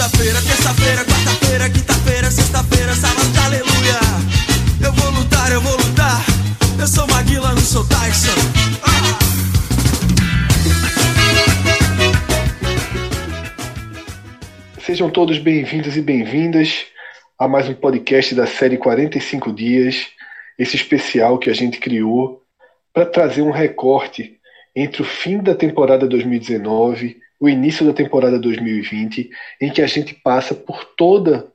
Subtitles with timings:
[0.00, 4.00] segunda-feira, terça-feira, quarta-feira, quinta-feira, sexta-feira, sábado, aleluia.
[4.82, 6.24] Eu vou lutar, eu vou lutar.
[6.80, 8.30] Eu sou Maguila, não sou Tyson.
[14.80, 16.86] Sejam todos bem-vindos e bem-vindas
[17.38, 20.06] a mais um podcast da série 45 Dias,
[20.58, 22.42] esse especial que a gente criou
[22.92, 24.38] para trazer um recorte
[24.74, 29.30] entre o fim da temporada 2019 o início da temporada 2020,
[29.60, 31.50] em que a gente passa por toda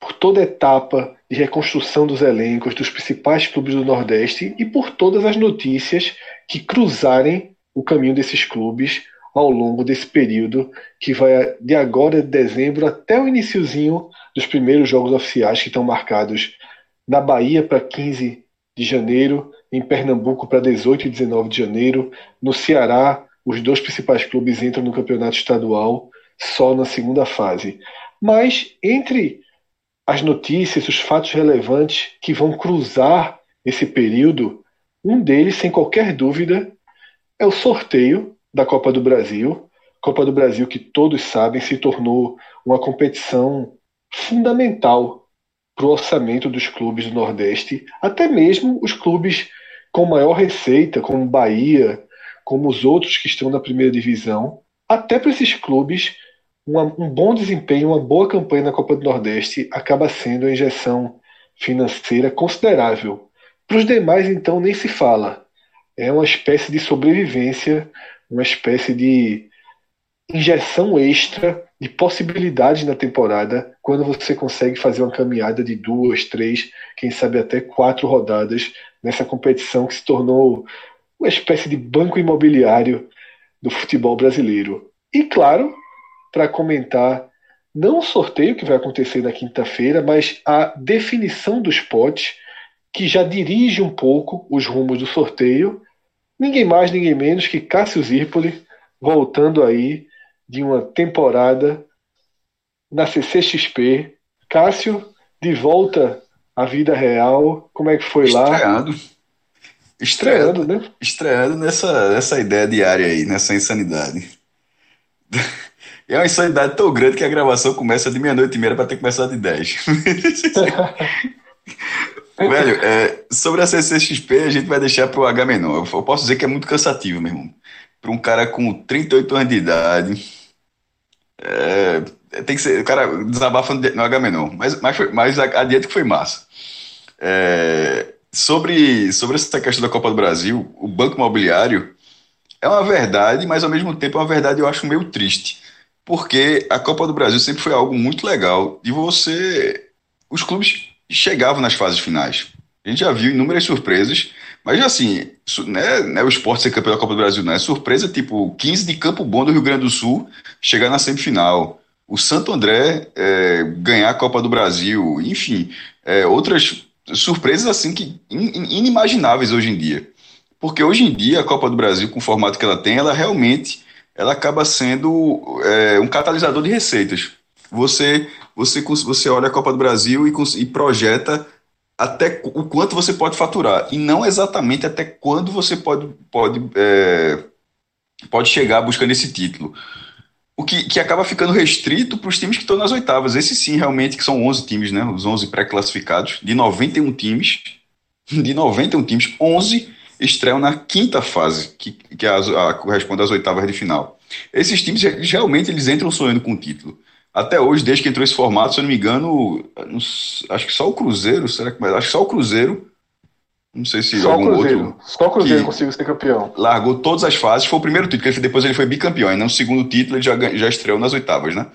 [0.00, 5.26] por toda etapa de reconstrução dos elencos dos principais clubes do Nordeste e por todas
[5.26, 6.16] as notícias
[6.48, 12.28] que cruzarem o caminho desses clubes ao longo desse período que vai de agora de
[12.28, 16.56] dezembro até o iníciozinho dos primeiros jogos oficiais que estão marcados
[17.06, 18.42] na Bahia para 15
[18.76, 22.10] de janeiro, em Pernambuco para 18 e 19 de janeiro,
[22.42, 27.78] no Ceará os dois principais clubes entram no campeonato estadual só na segunda fase.
[28.20, 29.40] Mas entre
[30.06, 34.64] as notícias, os fatos relevantes que vão cruzar esse período,
[35.04, 36.72] um deles, sem qualquer dúvida,
[37.38, 39.68] é o sorteio da Copa do Brasil.
[40.00, 43.74] Copa do Brasil, que todos sabem, se tornou uma competição
[44.12, 45.26] fundamental
[45.76, 49.48] para o orçamento dos clubes do Nordeste, até mesmo os clubes
[49.92, 52.02] com maior receita, como Bahia,
[52.50, 56.16] como os outros que estão na primeira divisão, até para esses clubes,
[56.66, 61.20] uma, um bom desempenho, uma boa campanha na Copa do Nordeste acaba sendo uma injeção
[61.54, 63.30] financeira considerável.
[63.68, 65.46] Para os demais, então, nem se fala.
[65.96, 67.88] É uma espécie de sobrevivência,
[68.28, 69.48] uma espécie de
[70.34, 76.68] injeção extra de possibilidades na temporada quando você consegue fazer uma caminhada de duas, três,
[76.96, 80.66] quem sabe até quatro rodadas nessa competição que se tornou
[81.20, 83.08] uma espécie de banco imobiliário
[83.62, 84.90] do futebol brasileiro.
[85.12, 85.74] E claro,
[86.32, 87.28] para comentar
[87.74, 92.34] não o sorteio que vai acontecer na quinta-feira, mas a definição dos potes,
[92.92, 95.80] que já dirige um pouco os rumos do sorteio.
[96.38, 98.64] Ninguém mais, ninguém menos que Cássio Zirpoli,
[99.00, 100.06] voltando aí
[100.48, 101.84] de uma temporada
[102.90, 104.16] na CCXP.
[104.48, 105.08] Cássio,
[105.40, 106.20] de volta
[106.56, 108.90] à vida real, como é que foi Estreado.
[108.90, 108.96] lá?
[110.00, 110.90] Estreando, né?
[111.00, 114.38] Estreando nessa, nessa ideia diária aí, nessa insanidade.
[116.08, 118.96] É uma insanidade tão grande que a gravação começa de meia-noite e meia para ter
[118.96, 119.86] começado de 10.
[122.36, 125.86] Velho, é, sobre a CCXP, a gente vai deixar para o H menor.
[125.92, 127.54] Eu posso dizer que é muito cansativo, meu irmão.
[128.00, 130.26] Para um cara com 38 anos de idade.
[131.38, 132.00] É,
[132.42, 132.80] tem que ser.
[132.80, 134.52] O cara desabafa no H menor.
[134.56, 136.46] Mas, mas, mas adiante que foi massa.
[137.20, 141.94] É, sobre, sobre essa questão da Copa do Brasil, o Banco Imobiliário
[142.60, 145.58] é uma verdade, mas ao mesmo tempo é uma verdade eu acho meio triste.
[146.04, 149.88] Porque a Copa do Brasil sempre foi algo muito legal de você.
[150.28, 152.48] Os clubes chegavam nas fases finais.
[152.84, 154.30] A gente já viu inúmeras surpresas,
[154.64, 155.30] mas assim,
[155.66, 158.86] né, né, o esporte ser campeão da Copa do Brasil não é surpresa, tipo 15
[158.86, 160.28] de Campo Bom do Rio Grande do Sul
[160.60, 161.80] chegar na semifinal.
[162.08, 165.70] O Santo André é, ganhar a Copa do Brasil, enfim,
[166.04, 170.08] é, outras surpresas assim que inimagináveis hoje em dia.
[170.58, 173.12] Porque hoje em dia a Copa do Brasil, com o formato que ela tem, ela
[173.12, 173.84] realmente
[174.14, 177.32] ela acaba sendo é, um catalisador de receitas.
[177.70, 181.46] Você, você, você olha a Copa do Brasil e, e projeta
[181.96, 187.44] até o quanto você pode faturar e não exatamente até quando você pode, pode, é,
[188.30, 189.74] pode chegar buscando esse título
[190.56, 193.34] o que, que acaba ficando restrito para os times que estão nas oitavas.
[193.34, 195.04] Esses sim, realmente, que são 11 times, né?
[195.04, 197.60] Os 11 pré-classificados, de 91 times,
[198.30, 199.88] de 91 times, 11
[200.20, 202.36] estreiam na quinta fase, que, que a,
[202.68, 204.18] a, corresponde às oitavas de final.
[204.52, 206.98] Esses times, realmente, eles entram sonhando com o título.
[207.32, 209.64] Até hoje, desde que entrou esse formato, se eu não me engano,
[210.50, 212.89] acho que só o Cruzeiro, será que acho que só o Cruzeiro
[213.72, 214.84] não sei se Só algum o Cruzeiro.
[214.86, 215.00] outro.
[215.06, 216.52] Só o Cruzeiro conseguiu ser campeão.
[216.56, 217.68] Largou todas as fases.
[217.68, 219.28] Foi o primeiro título, que depois ele foi bicampeão.
[219.28, 221.66] Aí no segundo título ele já, já estreou nas oitavas, né?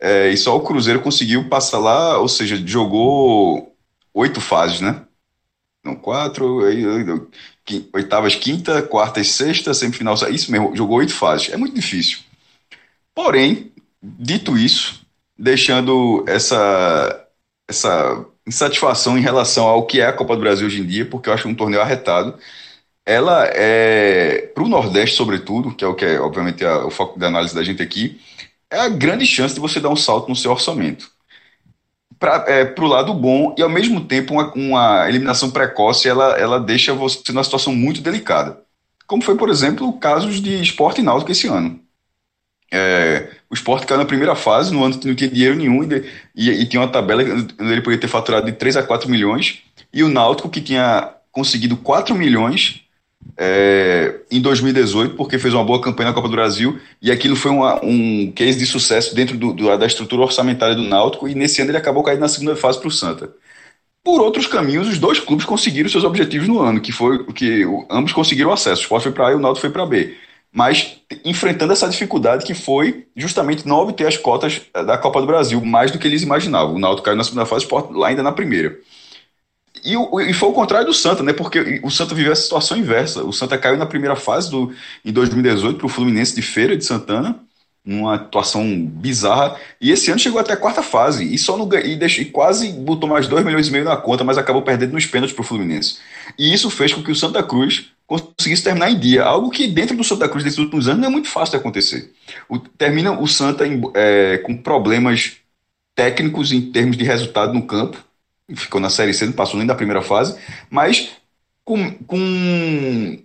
[0.00, 3.72] É, e só o Cruzeiro conseguiu passar lá, ou seja, jogou
[4.12, 5.02] oito fases, né?
[5.84, 6.62] Não, quatro,
[7.94, 10.14] oitavas, quinta, quarta e sexta, semifinal.
[10.30, 11.52] Isso mesmo, jogou oito fases.
[11.52, 12.18] É muito difícil.
[13.14, 13.72] Porém,
[14.02, 15.00] dito isso,
[15.38, 17.24] deixando essa,
[17.68, 21.28] essa insatisfação em relação ao que é a Copa do Brasil hoje em dia, porque
[21.28, 22.38] eu acho um torneio arretado.
[23.04, 27.18] Ela é, para o Nordeste, sobretudo, que é o que é, obviamente, a, o foco
[27.18, 28.20] da análise da gente aqui,
[28.70, 31.10] é a grande chance de você dar um salto no seu orçamento.
[32.18, 36.58] Para é, o lado bom, e ao mesmo tempo, uma, uma, eliminação precoce ela, ela
[36.58, 38.60] deixa você numa situação muito delicada.
[39.06, 41.78] Como foi, por exemplo, casos de esporte náutico esse ano.
[42.72, 46.04] É, o esporte caiu na primeira fase, no ano que não tinha dinheiro nenhum, e,
[46.34, 49.62] e, e tinha uma tabela ele podia ter faturado de 3 a 4 milhões,
[49.92, 52.82] e o Náutico, que tinha conseguido 4 milhões
[53.36, 57.50] é, em 2018, porque fez uma boa campanha na Copa do Brasil, e aquilo foi
[57.50, 61.62] uma, um case de sucesso dentro do, do, da estrutura orçamentária do Náutico, e nesse
[61.62, 63.32] ano ele acabou caindo na segunda fase para o Santa.
[64.04, 68.12] Por outros caminhos, os dois clubes conseguiram seus objetivos no ano, que foi que ambos
[68.12, 68.82] conseguiram acesso.
[68.82, 70.14] O Sport foi para A e o Náutico foi para B.
[70.56, 75.26] Mas enfrentando essa dificuldade que foi justamente não obter as cotas eh, da Copa do
[75.26, 76.74] Brasil, mais do que eles imaginavam.
[76.74, 78.74] O Náutico caiu na segunda fase, lá ainda na primeira.
[79.84, 79.92] E,
[80.30, 81.34] e, foi o contrário do Santa, né?
[81.34, 83.22] Porque o Santa viveu a situação inversa.
[83.22, 84.72] O Santa caiu na primeira fase do,
[85.04, 87.38] em 2018 para o Fluminense de Feira de Santana
[87.84, 89.56] numa atuação bizarra.
[89.78, 92.72] E esse ano chegou até a quarta fase e só no, e, deixou, e quase
[92.72, 95.46] botou mais 2 milhões e meio na conta, mas acabou perdendo nos pênaltis para o
[95.46, 95.98] Fluminense.
[96.38, 99.96] E isso fez com que o Santa Cruz conseguisse terminar em dia, algo que dentro
[99.96, 102.12] do Santa Cruz desses últimos anos não é muito fácil de acontecer.
[102.48, 105.36] O, termina o Santa em, é, com problemas
[105.94, 107.98] técnicos em termos de resultado no campo,
[108.54, 110.38] ficou na Série C, não passou nem da primeira fase,
[110.70, 111.10] mas
[111.64, 113.18] com, com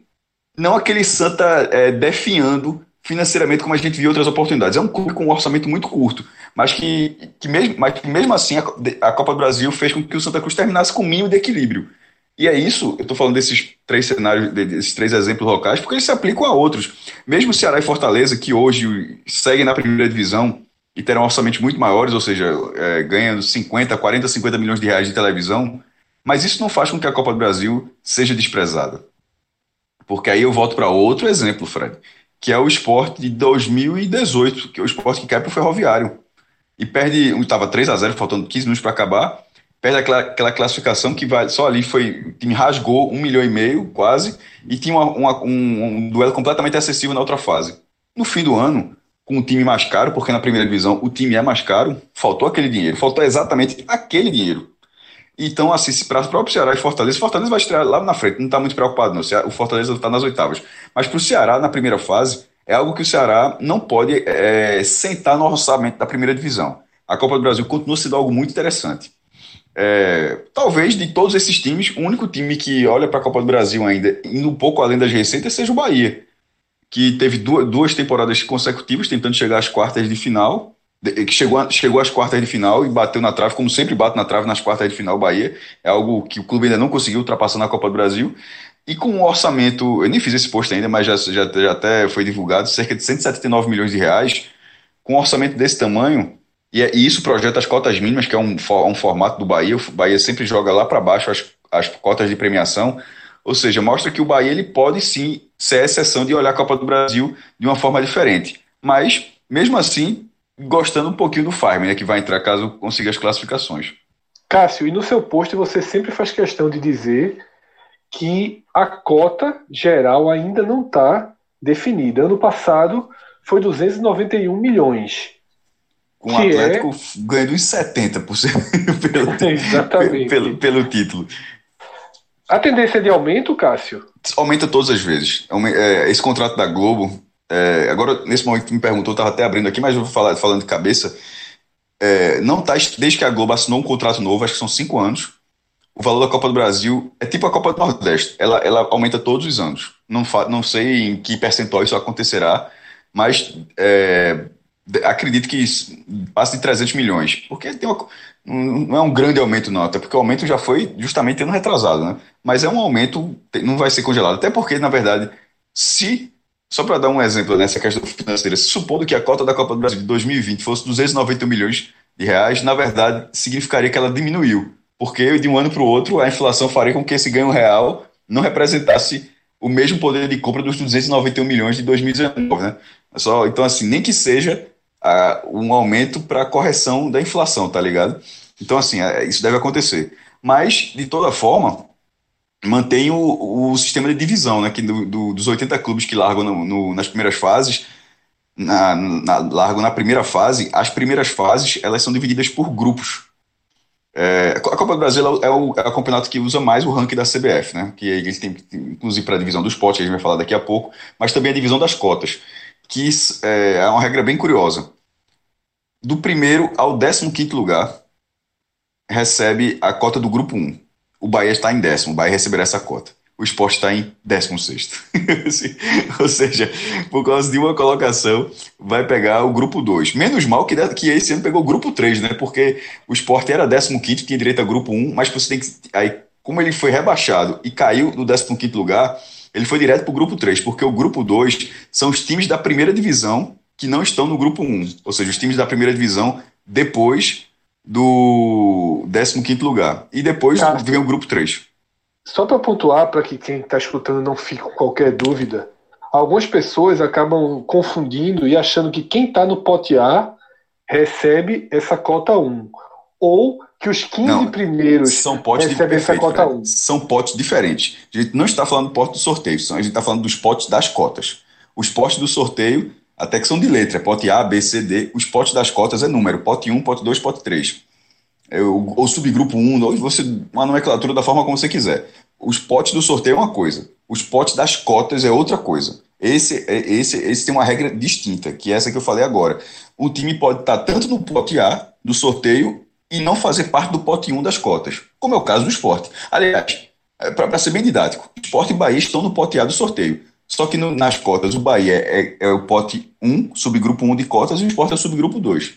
[0.57, 4.77] não aquele Santa é, definhando financeiramente como a gente viu outras oportunidades.
[4.77, 6.25] É um clube com um orçamento muito curto,
[6.55, 8.63] mas que, que, mesmo, mas que mesmo assim a,
[9.01, 11.35] a, Copa do Brasil fez com que o Santa Cruz terminasse com o mínimo de
[11.35, 11.89] equilíbrio.
[12.41, 16.03] E é isso, eu estou falando desses três cenários, desses três exemplos locais, porque eles
[16.03, 16.91] se aplicam a outros.
[17.27, 20.63] Mesmo Ceará e Fortaleza, que hoje seguem na primeira divisão
[20.95, 25.07] e terão orçamentos muito maiores, ou seja, é, ganhando 50, 40, 50 milhões de reais
[25.07, 25.83] de televisão,
[26.23, 29.05] mas isso não faz com que a Copa do Brasil seja desprezada.
[30.07, 31.95] Porque aí eu volto para outro exemplo, Fred
[32.39, 36.17] que é o esporte de 2018, que é o esporte que cai para o Ferroviário.
[36.77, 39.43] E perde, estava 3 a 0 faltando 15 minutos para acabar,
[39.81, 43.85] perde aquela, aquela, classificação que vai, só ali foi, time rasgou um milhão e meio,
[43.87, 44.37] quase,
[44.69, 47.81] e tinha uma, uma, um, um duelo completamente acessível na outra fase.
[48.15, 48.95] No fim do ano,
[49.25, 52.47] com o time mais caro, porque na primeira divisão o time é mais caro, faltou
[52.47, 54.69] aquele dinheiro, faltou exatamente aquele dinheiro.
[55.37, 58.45] Então, assim, para o próprio Ceará e Fortaleza, Fortaleza vai estrear lá na frente, não
[58.45, 59.21] está muito preocupado, não.
[59.47, 60.61] O Fortaleza está nas oitavas.
[60.93, 64.83] Mas para o Ceará, na primeira fase, é algo que o Ceará não pode é,
[64.83, 66.83] sentar no orçamento da primeira divisão.
[67.07, 69.11] A Copa do Brasil continua sendo algo muito interessante.
[69.75, 73.45] É, talvez de todos esses times, o único time que olha para a Copa do
[73.45, 76.25] Brasil ainda, indo um pouco além das receitas, seja o Bahia,
[76.89, 81.99] que teve duas, duas temporadas consecutivas tentando chegar às quartas de final que chegou, chegou
[81.99, 84.87] às quartas de final e bateu na trave, como sempre bate na trave nas quartas
[84.87, 85.57] de final, Bahia.
[85.83, 88.35] É algo que o clube ainda não conseguiu ultrapassar na Copa do Brasil.
[88.85, 92.07] E com um orçamento, eu nem fiz esse post ainda, mas já, já, já até
[92.07, 94.49] foi divulgado, cerca de 179 milhões de reais,
[95.03, 96.37] com um orçamento desse tamanho,
[96.73, 99.75] e, é, e isso projeta as cotas mínimas, que é um, um formato do Bahia.
[99.75, 103.01] O Bahia sempre joga lá para baixo as, as cotas de premiação.
[103.43, 106.53] Ou seja, mostra que o Bahia ele pode sim ser a exceção de olhar a
[106.53, 108.61] Copa do Brasil de uma forma diferente.
[108.81, 110.29] Mas, mesmo assim,
[110.59, 113.93] gostando um pouquinho do Farm, né, que vai entrar caso consiga as classificações.
[114.47, 117.43] Cássio, e no seu post você sempre faz questão de dizer
[118.11, 122.23] que a cota geral ainda não está definida.
[122.23, 123.09] Ano passado
[123.43, 125.40] foi 291 milhões.
[126.21, 126.93] Com o Atlético é...
[127.17, 130.29] ganhando uns 70% pelo, Exatamente.
[130.29, 131.27] Pelo, pelo título.
[132.47, 134.05] A tendência é de aumento, Cássio?
[134.37, 135.47] Aumenta todas as vezes.
[135.75, 139.43] É, esse contrato da Globo é, agora, nesse momento que me perguntou, eu estava até
[139.43, 141.17] abrindo aqui, mas eu vou falar falando de cabeça.
[141.99, 144.97] É, não tá, desde que a Globo assinou um contrato novo, acho que são cinco
[144.97, 145.33] anos,
[145.93, 149.19] o valor da Copa do Brasil é tipo a Copa do Nordeste, ela, ela aumenta
[149.19, 149.95] todos os anos.
[150.07, 152.71] Não, não sei em que percentual isso acontecerá,
[153.13, 154.45] mas é,
[155.03, 155.63] acredito que
[156.33, 158.07] passe de 300 milhões, porque tem uma,
[158.45, 162.03] não é um grande aumento não, até porque o aumento já foi justamente tendo retrasado,
[162.03, 162.17] né?
[162.43, 165.29] Mas é um aumento, não vai ser congelado, até porque, na verdade,
[165.73, 166.31] se
[166.69, 169.81] só para dar um exemplo nessa questão financeira, supondo que a cota da Copa do
[169.81, 175.37] Brasil de 2020 fosse 290 milhões de reais, na verdade, significaria que ela diminuiu, porque
[175.37, 178.41] de um ano para o outro a inflação faria com que esse ganho real não
[178.41, 179.29] representasse
[179.59, 182.77] o mesmo poder de compra dos 291 milhões de 2019, né?
[183.17, 184.67] Só, então, assim, nem que seja
[185.03, 188.21] uh, um aumento para correção da inflação, tá ligado?
[188.61, 190.17] Então, assim, uh, isso deve acontecer.
[190.41, 191.85] Mas, de toda forma,
[192.65, 194.69] mantém o, o sistema de divisão, né?
[194.69, 197.85] Que do, do, dos 80 clubes que largam no, no, nas primeiras fases,
[198.55, 203.31] na, na, largam na primeira fase, as primeiras fases elas são divididas por grupos.
[204.13, 207.15] É, a Copa do Brasil é o, é o, campeonato que usa mais o ranking
[207.15, 207.93] da CBF, né?
[207.95, 210.59] Que eles têm, inclusive, para a divisão dos potes, a gente vai falar daqui a
[210.59, 212.39] pouco, mas também a divisão das cotas,
[212.91, 213.09] que
[213.41, 214.91] é, é uma regra bem curiosa.
[216.03, 218.03] Do primeiro ao décimo quinto lugar,
[219.09, 220.79] recebe a cota do grupo 1
[221.21, 223.11] o Bahia está em décimo, o Bahia receberá essa cota.
[223.37, 224.91] o esporte está em 16.
[226.19, 226.71] Ou seja,
[227.09, 230.13] por causa de uma colocação, vai pegar o grupo 2.
[230.13, 232.33] Menos mal que, que esse ano pegou o grupo 3, né?
[232.35, 235.67] Porque o esporte era 15, tinha direito a grupo 1, mas você tem que.
[235.93, 239.17] Aí, como ele foi rebaixado e caiu do 15 lugar,
[239.53, 242.57] ele foi direto para o grupo 3, porque o grupo 2 são os times da
[242.57, 244.97] primeira divisão que não estão no grupo 1.
[245.03, 247.47] Ou seja, os times da primeira divisão depois
[247.83, 250.07] do 15 lugar.
[250.13, 250.73] E depois tá.
[250.73, 251.65] vem o grupo 3.
[252.25, 255.69] Só para pontuar, para que quem está escutando não fique com qualquer dúvida,
[256.11, 260.33] algumas pessoas acabam confundindo e achando que quem está no pote A
[260.87, 262.69] recebe essa cota 1.
[263.19, 266.65] Ou que os 15 não, primeiros são potes recebem essa cota 1.
[266.65, 267.97] São potes diferentes.
[268.13, 270.67] A gente não está falando do pote do sorteio, a gente está falando dos potes
[270.67, 271.39] das cotas.
[271.75, 275.09] Os potes do sorteio, até que são de letra, é pote A, B, C, D.
[275.15, 277.81] Os potes das cotas é número, pote 1, pote 2, pote 3
[278.59, 282.09] ou subgrupo 1, ou você, uma nomenclatura da forma como você quiser.
[282.39, 286.01] Os potes do sorteio é uma coisa, os potes das cotas é outra coisa.
[286.19, 289.59] Esse, é, esse, esse tem uma regra distinta, que é essa que eu falei agora.
[289.97, 292.80] O time pode estar tanto no pote A do sorteio
[293.11, 296.09] e não fazer parte do pote 1 das cotas, como é o caso do esporte.
[296.31, 296.87] Aliás,
[297.19, 300.21] é, para ser bem didático, esporte e Bahia estão no pote A do sorteio.
[300.47, 304.25] Só que no, nas cotas, o Bahia é, é, o pote 1, subgrupo 1 de
[304.25, 305.73] cotas, e o esporte é o subgrupo 2.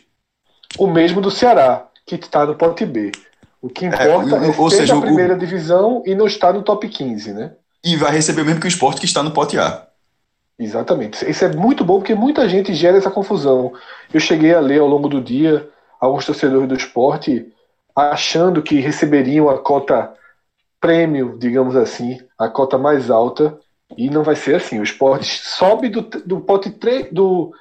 [0.78, 3.12] O mesmo do Ceará que está no pote B.
[3.60, 5.38] O que é, importa é, é ou seja, a primeira o...
[5.38, 7.52] divisão e não está no top 15, né?
[7.82, 9.86] E vai receber o mesmo que o esporte que está no pote A.
[10.58, 11.28] Exatamente.
[11.28, 13.72] Isso é muito bom porque muita gente gera essa confusão.
[14.12, 15.68] Eu cheguei a ler ao longo do dia
[16.04, 17.46] alguns torcedores do esporte
[17.94, 20.12] achando que receberiam a cota
[20.80, 23.58] prêmio, digamos assim, a cota mais alta,
[23.96, 24.78] e não vai ser assim.
[24.78, 27.52] O esporte sobe do, do pote 3, do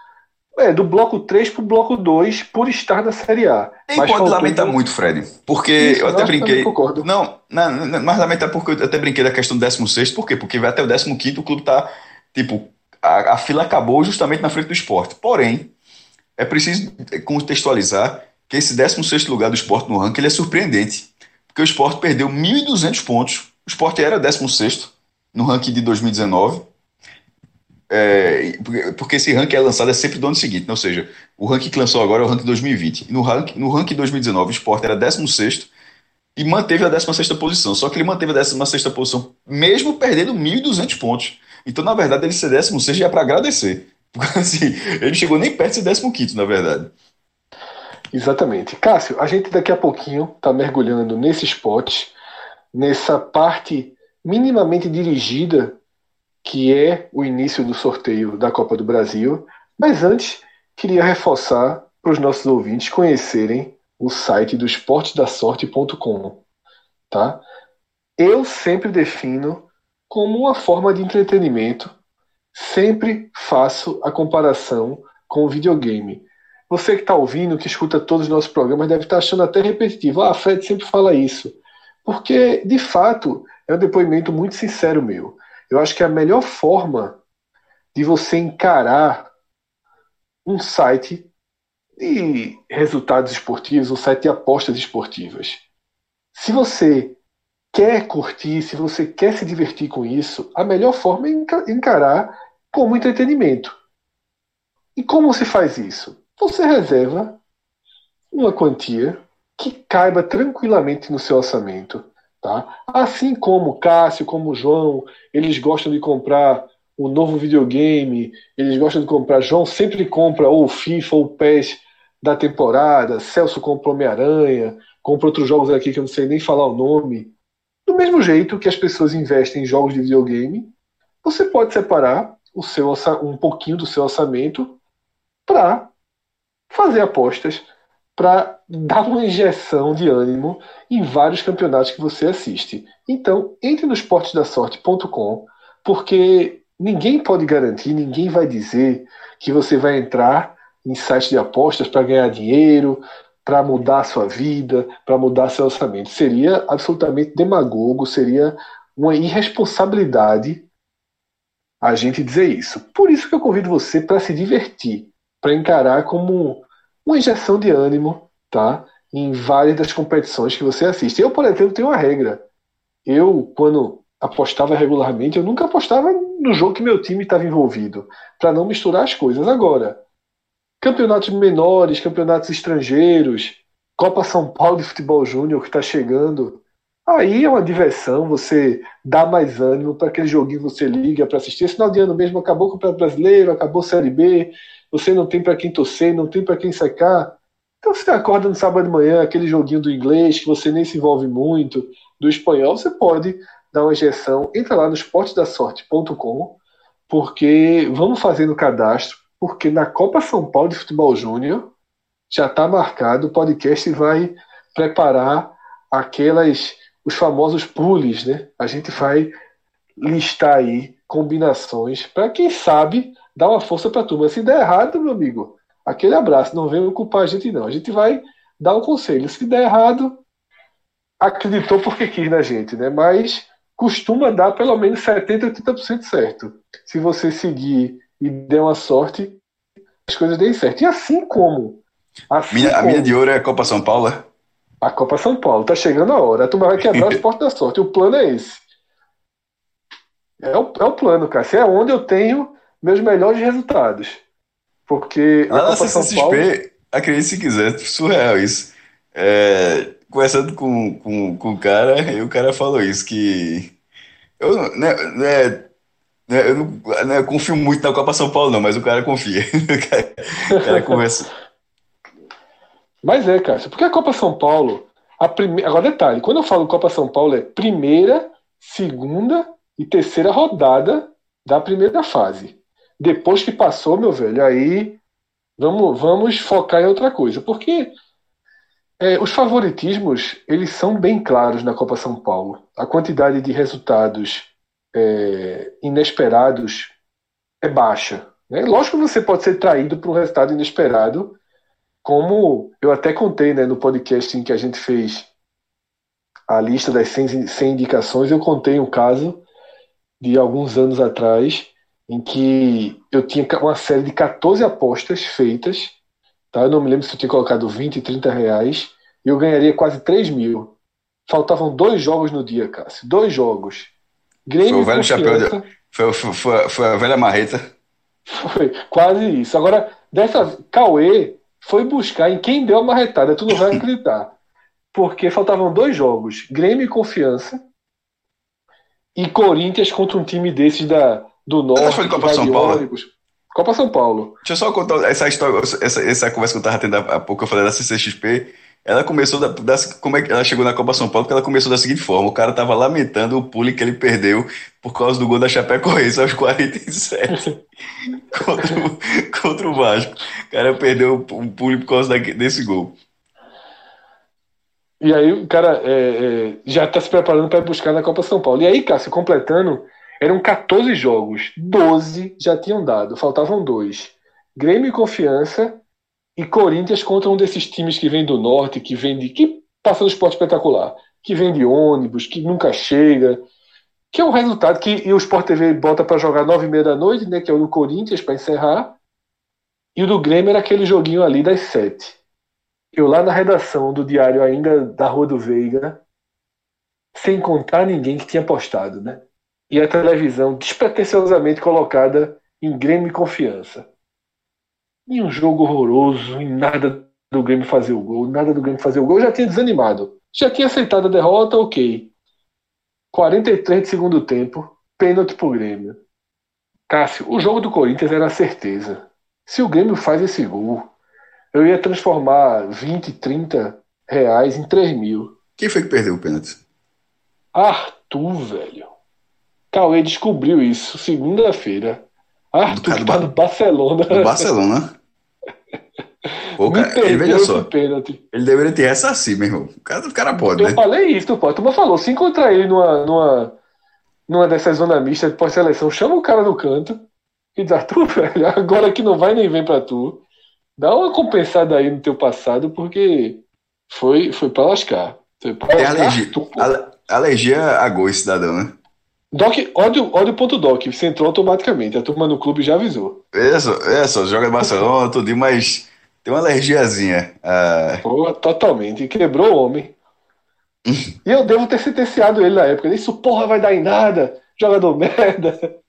[0.57, 3.71] é, do bloco 3 pro bloco 2 por estar na Série A.
[3.89, 5.27] Nem mas pode lamentar muito, Fred.
[5.45, 6.63] Porque Isso, eu até brinquei.
[7.03, 10.11] Não, não, não, mas lamentar porque eu até brinquei da questão do 16.
[10.11, 10.35] Por quê?
[10.35, 11.89] Porque vai até o 15 o clube tá.
[12.33, 12.67] Tipo,
[13.01, 15.15] a, a fila acabou justamente na frente do esporte.
[15.15, 15.71] Porém,
[16.37, 16.93] é preciso
[17.25, 21.09] contextualizar que esse 16 lugar do esporte no ranking ele é surpreendente.
[21.47, 23.53] Porque o esporte perdeu 1.200 pontos.
[23.65, 24.89] O esporte era 16
[25.33, 26.73] no ranking de 2019
[27.95, 28.57] é,
[28.97, 30.71] porque esse ranking é lançado é sempre do ano seguinte, né?
[30.71, 31.07] ou seja,
[31.37, 33.11] o ranking que lançou agora é o ranking 2020.
[33.13, 35.67] No ranking, no ranking 2019, o Sport era 16
[36.35, 37.75] e manteve a 16 posição.
[37.75, 41.37] Só que ele manteve a 16 posição, mesmo perdendo 1.200 pontos.
[41.67, 43.87] Então, na verdade, ele ser 16 já é para agradecer.
[44.11, 46.89] Porque assim, ele chegou nem perto de ser 15, na verdade.
[48.13, 48.75] Exatamente.
[48.75, 52.05] Cássio, a gente daqui a pouquinho está mergulhando nesse spot,
[52.71, 53.93] nessa parte
[54.23, 55.75] minimamente dirigida
[56.43, 59.47] que é o início do sorteio da Copa do Brasil.
[59.79, 60.41] Mas antes,
[60.75, 66.43] queria reforçar para os nossos ouvintes conhecerem o site do esportedassorte.com.
[67.09, 67.39] Tá?
[68.17, 69.67] Eu sempre defino
[70.07, 71.89] como uma forma de entretenimento,
[72.53, 76.23] sempre faço a comparação com o videogame.
[76.73, 79.61] Você que está ouvindo, que escuta todos os nossos programas, deve estar tá achando até
[79.61, 80.23] repetitivo.
[80.23, 81.53] Ah, Fred sempre fala isso.
[82.03, 85.37] Porque, de fato, é um depoimento muito sincero meu.
[85.69, 87.21] Eu acho que a melhor forma
[87.95, 89.31] de você encarar
[90.43, 91.31] um site
[91.95, 95.59] de resultados esportivos, um site de apostas esportivas.
[96.35, 97.15] Se você
[97.71, 102.35] quer curtir, se você quer se divertir com isso, a melhor forma é encarar
[102.71, 103.77] como entretenimento.
[104.97, 106.22] E como se faz isso?
[106.47, 107.39] Você reserva
[108.31, 109.19] uma quantia
[109.57, 112.03] que caiba tranquilamente no seu orçamento
[112.43, 112.77] Tá?
[112.85, 116.67] Assim como Cássio, como João, eles gostam de comprar
[116.99, 119.39] um novo videogame, eles gostam de comprar.
[119.39, 121.79] João sempre compra ou FIFA ou PES
[122.21, 126.67] da temporada, Celso compra Homem-Aranha, compra outros jogos aqui que eu não sei nem falar
[126.67, 127.33] o nome.
[127.87, 130.69] Do mesmo jeito que as pessoas investem em jogos de videogame,
[131.23, 134.77] você pode separar o seu um pouquinho do seu orçamento
[135.45, 135.89] para
[136.73, 137.61] fazer apostas
[138.15, 142.85] para dar uma injeção de ânimo em vários campeonatos que você assiste.
[143.07, 145.45] Então, entre no esportesdasorte.com,
[145.83, 149.05] porque ninguém pode garantir, ninguém vai dizer
[149.39, 153.01] que você vai entrar em sites de apostas para ganhar dinheiro,
[153.43, 156.09] para mudar a sua vida, para mudar seu orçamento.
[156.09, 158.55] Seria absolutamente demagogo, seria
[158.95, 160.65] uma irresponsabilidade
[161.81, 162.79] a gente dizer isso.
[162.93, 165.12] Por isso que eu convido você para se divertir,
[165.43, 166.63] para encarar como
[167.05, 168.85] uma injeção de ânimo, tá?
[169.13, 171.21] Em várias das competições que você assiste.
[171.21, 172.41] Eu, por exemplo, tenho uma regra.
[173.05, 178.07] Eu, quando apostava regularmente, eu nunca apostava no jogo que meu time estava envolvido,
[178.39, 179.45] para não misturar as coisas.
[179.45, 179.99] Agora,
[180.79, 183.57] campeonatos menores, campeonatos estrangeiros,
[183.97, 186.63] Copa São Paulo de Futebol Júnior que está chegando,
[187.05, 191.37] Aí é uma diversão, você dá mais ânimo para aquele joguinho que você liga para
[191.37, 191.65] assistir.
[191.65, 194.53] Esse final de ano mesmo acabou o Campeonato Brasileiro, acabou a Série B,
[194.93, 197.35] você não tem para quem torcer, não tem para quem secar.
[197.79, 200.99] Então você acorda no sábado de manhã, aquele joguinho do inglês que você nem se
[200.99, 201.89] envolve muito,
[202.21, 203.35] do espanhol, você pode
[203.73, 204.51] dar uma injeção.
[204.55, 206.57] Entra lá no esportedasorte.com,
[207.09, 211.73] porque vamos fazer no cadastro, porque na Copa São Paulo de Futebol Júnior
[212.31, 214.33] já está marcado, o podcast vai
[214.75, 215.51] preparar
[215.91, 218.47] aquelas os famosos pools, né?
[218.57, 219.29] A gente vai
[219.97, 224.29] listar aí combinações para quem sabe dar uma força para a turma.
[224.29, 227.65] Se der errado, meu amigo, aquele abraço, não venha culpar a gente não.
[227.65, 228.21] A gente vai
[228.59, 229.27] dar um conselho.
[229.27, 230.19] Se der errado,
[231.19, 232.89] acreditou porque quis na gente, né?
[232.89, 236.53] Mas costuma dar pelo menos 70, 80% certo.
[236.85, 239.37] Se você seguir e der uma sorte,
[240.07, 240.81] as coisas deem certo.
[240.81, 241.81] E assim como.
[242.29, 244.23] Assim minha, como, a minha de ouro é a Copa São Paulo, é?
[244.79, 246.45] A Copa São Paulo, tá chegando a hora.
[246.45, 247.79] A turma vai quebrar os portos da sorte.
[247.79, 248.61] O plano é esse.
[250.41, 251.45] É o, é o plano, cara.
[251.45, 254.09] Se é onde eu tenho meus melhores resultados.
[254.85, 256.37] Porque a Copa São Paulo.
[256.91, 258.73] Acredite se quiser, surreal isso.
[259.15, 263.71] É, conversando com, com, com o cara, e o cara falou isso, que.
[264.39, 265.65] Eu, né, né,
[266.27, 269.41] né eu não né, confio muito na Copa São Paulo, não, mas o cara confia.
[269.55, 270.13] o cara,
[270.61, 271.31] o cara conversa.
[273.03, 274.87] Mas é, Cássio, porque a Copa São Paulo,
[275.19, 275.63] a prime...
[275.63, 279.47] agora detalhe, quando eu falo Copa São Paulo é primeira, segunda
[279.79, 281.09] e terceira rodada
[281.45, 282.62] da primeira fase.
[283.03, 284.97] Depois que passou, meu velho, aí
[285.57, 287.91] vamos, vamos focar em outra coisa, porque
[288.97, 292.65] é, os favoritismos eles são bem claros na Copa São Paulo.
[292.77, 294.43] A quantidade de resultados
[294.95, 296.93] é, inesperados
[297.61, 298.25] é baixa.
[298.49, 298.61] Né?
[298.61, 301.37] Lógico que você pode ser traído por um resultado inesperado
[302.01, 305.27] como eu até contei né, no podcast em que a gente fez
[306.47, 309.43] a lista das 100, 100 indicações, eu contei um caso
[310.21, 311.72] de alguns anos atrás
[312.09, 315.91] em que eu tinha uma série de 14 apostas feitas,
[316.51, 316.61] tá?
[316.61, 318.91] eu não me lembro se eu tinha colocado 20, 30 reais,
[319.25, 320.77] e eu ganharia quase 3 mil.
[321.29, 323.07] Faltavam dois jogos no dia, Cássio.
[323.07, 323.87] Dois jogos.
[324.45, 325.39] Grêmio foi o velho chapéu.
[325.39, 325.49] De...
[325.89, 327.73] Foi, foi, foi, foi, a velha marreta.
[328.25, 329.57] Foi, quase isso.
[329.57, 330.57] Agora, dessa.
[330.69, 334.33] Cauê foi buscar em quem deu a marretada, tu não vai acreditar.
[334.91, 337.61] Porque faltavam dois jogos: Grêmio e Confiança
[339.15, 341.95] e Corinthians contra um time desses da, do Norte.
[341.95, 342.77] Foi Copa São Paulo?
[342.77, 343.07] Ônibus.
[343.53, 344.35] Copa São Paulo.
[344.37, 347.43] Deixa eu só contar essa história, essa, essa conversa que eu tava tendo há pouco,
[347.43, 348.53] eu falei da CCXP.
[348.85, 351.23] Ela começou da, da, como é que ela chegou na Copa São Paulo?
[351.23, 354.45] Porque ela começou da seguinte forma: o cara tava lamentando o pule que ele perdeu
[354.81, 357.59] por causa do gol da Chapecoense aos 47
[358.43, 358.99] contra, o,
[359.41, 360.13] contra o Vasco.
[360.47, 362.93] O cara perdeu um pule por causa desse gol.
[364.99, 368.41] E aí o cara é, é, já está se preparando para buscar na Copa São
[368.41, 368.61] Paulo.
[368.61, 369.83] E aí, Cássio, completando,
[370.23, 374.15] eram 14 jogos, 12 já tinham dado, faltavam dois.
[374.55, 375.81] Grêmio e Confiança
[376.37, 379.29] e Corinthians contra um desses times que vem do norte, que vem de.
[379.29, 383.41] que passa no esporte espetacular, que vem de ônibus, que nunca chega,
[384.11, 386.95] que é um resultado que o Sport TV bota para jogar nove e meia da
[386.95, 388.95] noite, né, que é o do Corinthians para encerrar,
[389.95, 392.15] e o do Grêmio era aquele joguinho ali das sete.
[392.91, 395.99] Eu lá na redação do diário ainda da Rua do Veiga,
[397.17, 399.21] sem contar ninguém que tinha postado, né?
[399.73, 403.89] E a televisão despretensiosamente colocada em Grêmio e Confiança.
[405.09, 408.99] Em um jogo horroroso, em nada do Grêmio fazer o gol, nada do Grêmio fazer
[408.99, 410.21] o gol, eu já tinha desanimado.
[410.31, 412.13] Já tinha aceitado a derrota, ok.
[413.09, 415.97] 43 de segundo tempo, pênalti pro Grêmio.
[416.87, 419.09] Cássio, o jogo do Corinthians era certeza.
[419.43, 420.87] Se o Grêmio faz esse gol,
[421.51, 425.35] eu ia transformar 20, 30 reais em 3 mil.
[425.57, 426.59] Quem foi que perdeu o pênalti?
[427.51, 428.92] Arthur, velho.
[429.73, 432.05] Cauê descobriu isso segunda-feira.
[432.53, 434.05] Arthur que tá no Barcelona.
[434.07, 434.93] No Barcelona?
[436.55, 437.63] Pô, cara, ele, veja só.
[437.63, 438.23] Pênalti.
[438.31, 439.69] Ele deveria ter essa assim, meu irmão.
[439.75, 440.75] O cara, o cara pode, Eu né?
[440.75, 441.47] falei isso, pô.
[441.49, 443.53] A turma falou, se encontrar ele numa, numa,
[444.29, 446.99] numa dessas zona mista de pós-seleção, chama o cara no canto
[447.57, 450.21] e diz, Arthur, velho, agora que não vai nem vem pra tu.
[450.77, 453.39] Dá uma compensada aí no teu passado, porque
[453.91, 455.17] foi, foi pra lascar.
[455.41, 458.73] Foi pra lascar, alergia, Arthur, alergia a gosto, cidadão, né?
[459.33, 461.97] Doc, ódio, ódio.doc, você entrou automaticamente.
[461.97, 463.25] A turma no clube já avisou.
[463.33, 465.89] É só, é só joga Barcelona, tudo, mas
[466.23, 467.33] tem uma alergiazinha.
[467.41, 467.97] Ah...
[468.03, 469.07] Pô, totalmente.
[469.07, 469.95] Quebrou o homem.
[470.85, 472.93] e eu devo ter sentenciado ele na época.
[472.93, 474.39] Isso, porra, vai dar em nada.
[474.55, 475.79] Jogador merda.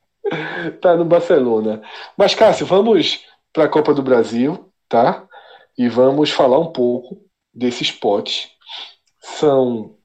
[0.80, 1.82] tá no Barcelona.
[2.16, 5.22] Mas, Cássio, vamos para a Copa do Brasil, tá?
[5.76, 7.20] E vamos falar um pouco
[7.52, 8.48] desses potes.
[9.20, 9.96] São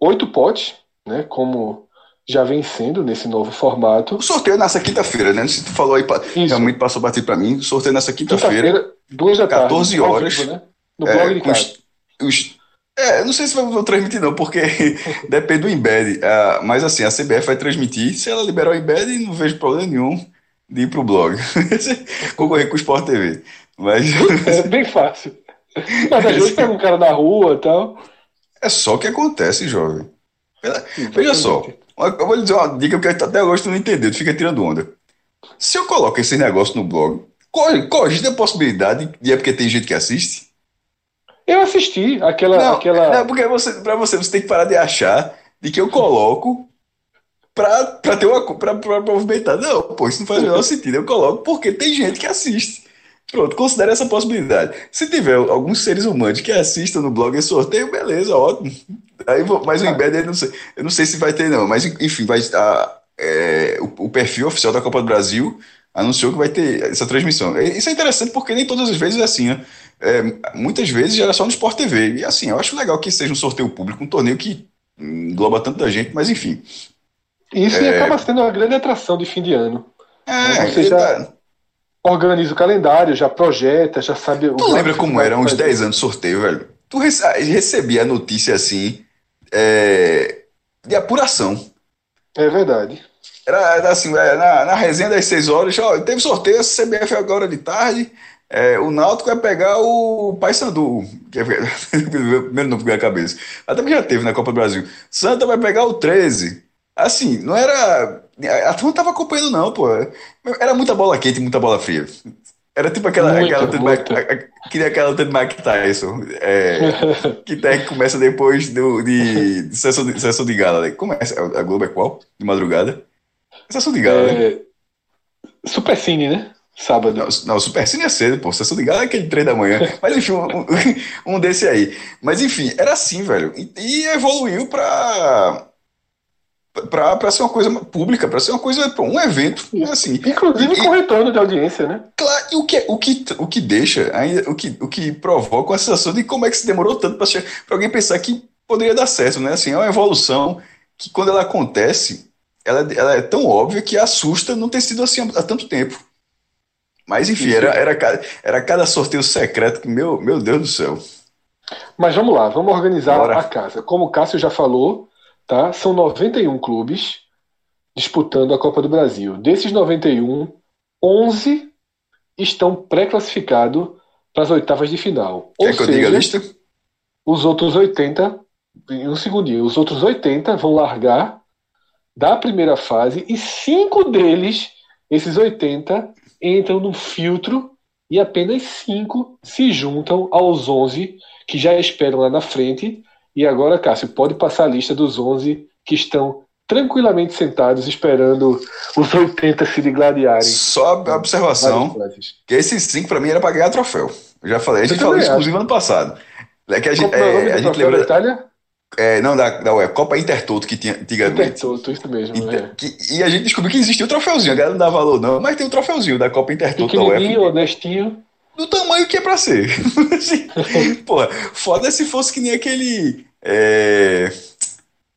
[0.00, 1.24] oito potes, né?
[1.24, 1.87] Como
[2.28, 4.16] já vem sendo nesse novo formato.
[4.16, 5.48] O sorteio é nessa quinta-feira, né?
[5.48, 6.04] Se tu falou aí,
[6.46, 7.56] realmente passou batido para mim.
[7.56, 8.72] O sorteio é nessa quinta-feira.
[8.72, 9.64] Quinta duas da tarde.
[9.64, 10.34] 14 horas.
[10.34, 10.62] Vivo, né?
[10.98, 11.72] No é, blog de casa.
[12.20, 12.58] Os, os,
[12.98, 14.60] é, não sei se vou transmitir não, porque
[15.30, 16.18] depende do embed.
[16.18, 18.14] Uh, mas assim, a CBF vai transmitir.
[18.14, 20.26] Se ela liberar o embed, não vejo problema nenhum
[20.68, 21.36] de ir pro blog.
[22.36, 23.42] Concorrer com o Sport TV.
[23.78, 24.04] Mas...
[24.46, 25.34] É bem fácil.
[26.10, 27.98] Mas às vezes pega um cara na rua e tal.
[28.60, 30.10] É só o que acontece, jovem.
[31.12, 31.64] Veja só,
[32.06, 34.64] eu vou lhe dizer uma dica porque até agora tu não entendeu, tu fica tirando
[34.64, 34.88] onda.
[35.58, 37.24] Se eu coloco esse negócio no blog,
[37.88, 40.48] cogita a possibilidade de é porque tem gente que assiste?
[41.46, 42.58] Eu assisti aquela.
[42.58, 43.10] Não, aquela...
[43.10, 46.68] não porque você, pra você, você tem que parar de achar de que eu coloco
[47.54, 48.54] pra, pra ter uma.
[48.54, 49.56] Pra, pra movimentar.
[49.56, 50.96] Não, pô, isso não faz o menor sentido.
[50.96, 52.87] Eu coloco porque tem gente que assiste.
[53.30, 54.74] Pronto, considere essa possibilidade.
[54.90, 58.74] Se tiver alguns seres humanos que assistam no blog esse sorteio, beleza, ótimo.
[59.26, 61.68] Aí, mas o embed eu não sei, eu não sei se vai ter, não.
[61.68, 65.60] Mas enfim, vai a, é, o, o, perfil oficial da Copa do Brasil
[65.92, 67.60] anunciou que vai ter essa transmissão.
[67.60, 69.66] Isso é interessante porque nem todas as vezes é assim, né?
[70.00, 70.22] É,
[70.54, 72.14] muitas vezes era só no Sport TV.
[72.14, 74.66] E assim, eu acho legal que seja um sorteio público, um torneio que
[74.98, 76.62] engloba tanta gente, mas enfim.
[77.52, 77.96] Isso é...
[77.96, 79.84] acaba sendo uma grande atração de fim de ano.
[80.26, 81.32] É, Você já tá...
[82.10, 84.48] organiza o calendário, já projeta, já sabe.
[84.48, 86.68] Tu lembra como era uns 10 anos de sorteio, velho?
[86.88, 89.04] Tu recebia a notícia assim
[89.52, 90.42] é,
[90.86, 91.62] de apuração.
[92.36, 93.02] É verdade.
[93.46, 97.56] Era, assim, é, na, na resenha das 6 horas, ó, teve sorteio, CBF agora de
[97.56, 98.10] tarde,
[98.50, 103.36] é, o Náutico vai pegar o Paysandu, que é o primeiro nome que veio cabeça.
[103.66, 104.86] Mas também já teve na Copa do Brasil.
[105.10, 106.62] Santa vai pegar o 13.
[106.96, 108.24] Assim, não era.
[108.66, 109.88] A turma não tava acompanhando, não, pô.
[110.60, 112.06] Era muita bola quente e muita bola fria.
[112.78, 116.78] Era tipo aquela, muito, aquela de Mike, queria aquela Mike Tyson, é,
[117.44, 120.82] que até começa depois do, de, de, sessão, de sessão de gala.
[120.82, 120.92] Né?
[120.92, 122.20] Começa, a Globo é qual?
[122.38, 123.02] De madrugada?
[123.68, 124.32] Sessão de gala, né?
[124.32, 124.58] é, né?
[125.66, 126.52] Super Cine, né?
[126.76, 127.18] Sábado.
[127.18, 128.52] Não, não Super Cine é cedo, pô.
[128.52, 129.80] Sessão de gala é aquele três da manhã.
[130.00, 131.98] Mas enfim, um, um, desse aí.
[132.22, 133.52] Mas enfim, era assim, velho.
[133.56, 135.67] E, e evoluiu pra
[136.72, 140.14] para ser uma coisa pública, para ser uma coisa, um evento, assim.
[140.14, 142.04] Inclusive e, com retorno de audiência, né?
[142.16, 145.72] Claro, e o que, o que, o que deixa, ainda, o, que, o que provoca
[145.72, 147.26] uma sensação de como é que se demorou tanto para
[147.70, 149.52] alguém pensar que poderia dar certo, né?
[149.54, 150.60] Assim, é uma evolução
[150.96, 152.30] que quando ela acontece,
[152.64, 155.98] ela, ela é tão óbvia que assusta não ter sido assim há tanto tempo.
[157.06, 160.98] Mas enfim, era, era, cada, era cada sorteio secreto que, meu, meu Deus do céu.
[161.96, 163.38] Mas vamos lá, vamos organizar Bora.
[163.38, 163.82] a casa.
[163.82, 165.07] Como o Cássio já falou,
[165.48, 165.72] Tá?
[165.72, 167.22] São 91 clubes
[167.96, 169.38] disputando a Copa do Brasil.
[169.38, 170.52] Desses 91,
[171.02, 171.72] 11
[172.36, 173.88] estão pré-classificados
[174.32, 175.54] para as oitavas de final.
[175.58, 176.42] Quer Ou que seja, eu diga a lista?
[177.24, 178.38] Os outros 80,
[178.90, 181.40] em um segundinho, os outros 80 vão largar
[182.14, 184.70] da primeira fase e cinco deles,
[185.10, 187.72] esses 80, entram no filtro
[188.10, 193.02] e apenas cinco se juntam aos 11 que já esperam lá na frente
[193.38, 198.60] e agora, Cássio, pode passar a lista dos 11 que estão tranquilamente sentados esperando
[198.96, 200.42] os 80 se digladiarem.
[200.42, 201.96] Só a observação
[202.44, 204.10] que esses 5 para mim era para ganhar troféu.
[204.42, 206.18] Eu já falei, a gente falou isso inclusive ano passado.
[206.68, 208.44] É que a gente, é, a gente lembra da Itália?
[208.96, 211.40] É, não, da, da ué, Copa Intertoto que tinha antigamente.
[211.40, 212.36] Intertoto, isso mesmo.
[212.36, 212.70] Inter, é.
[212.76, 214.52] que, e a gente descobriu que existia o troféuzinho.
[214.52, 217.38] A galera não dá valor, não, mas tem o troféuzinho da Copa Intertoto da UEFA.
[217.38, 218.20] honestinho.
[218.56, 219.70] Do tamanho que é pra ser.
[220.12, 224.30] assim, porra, foda se fosse que nem aquele é...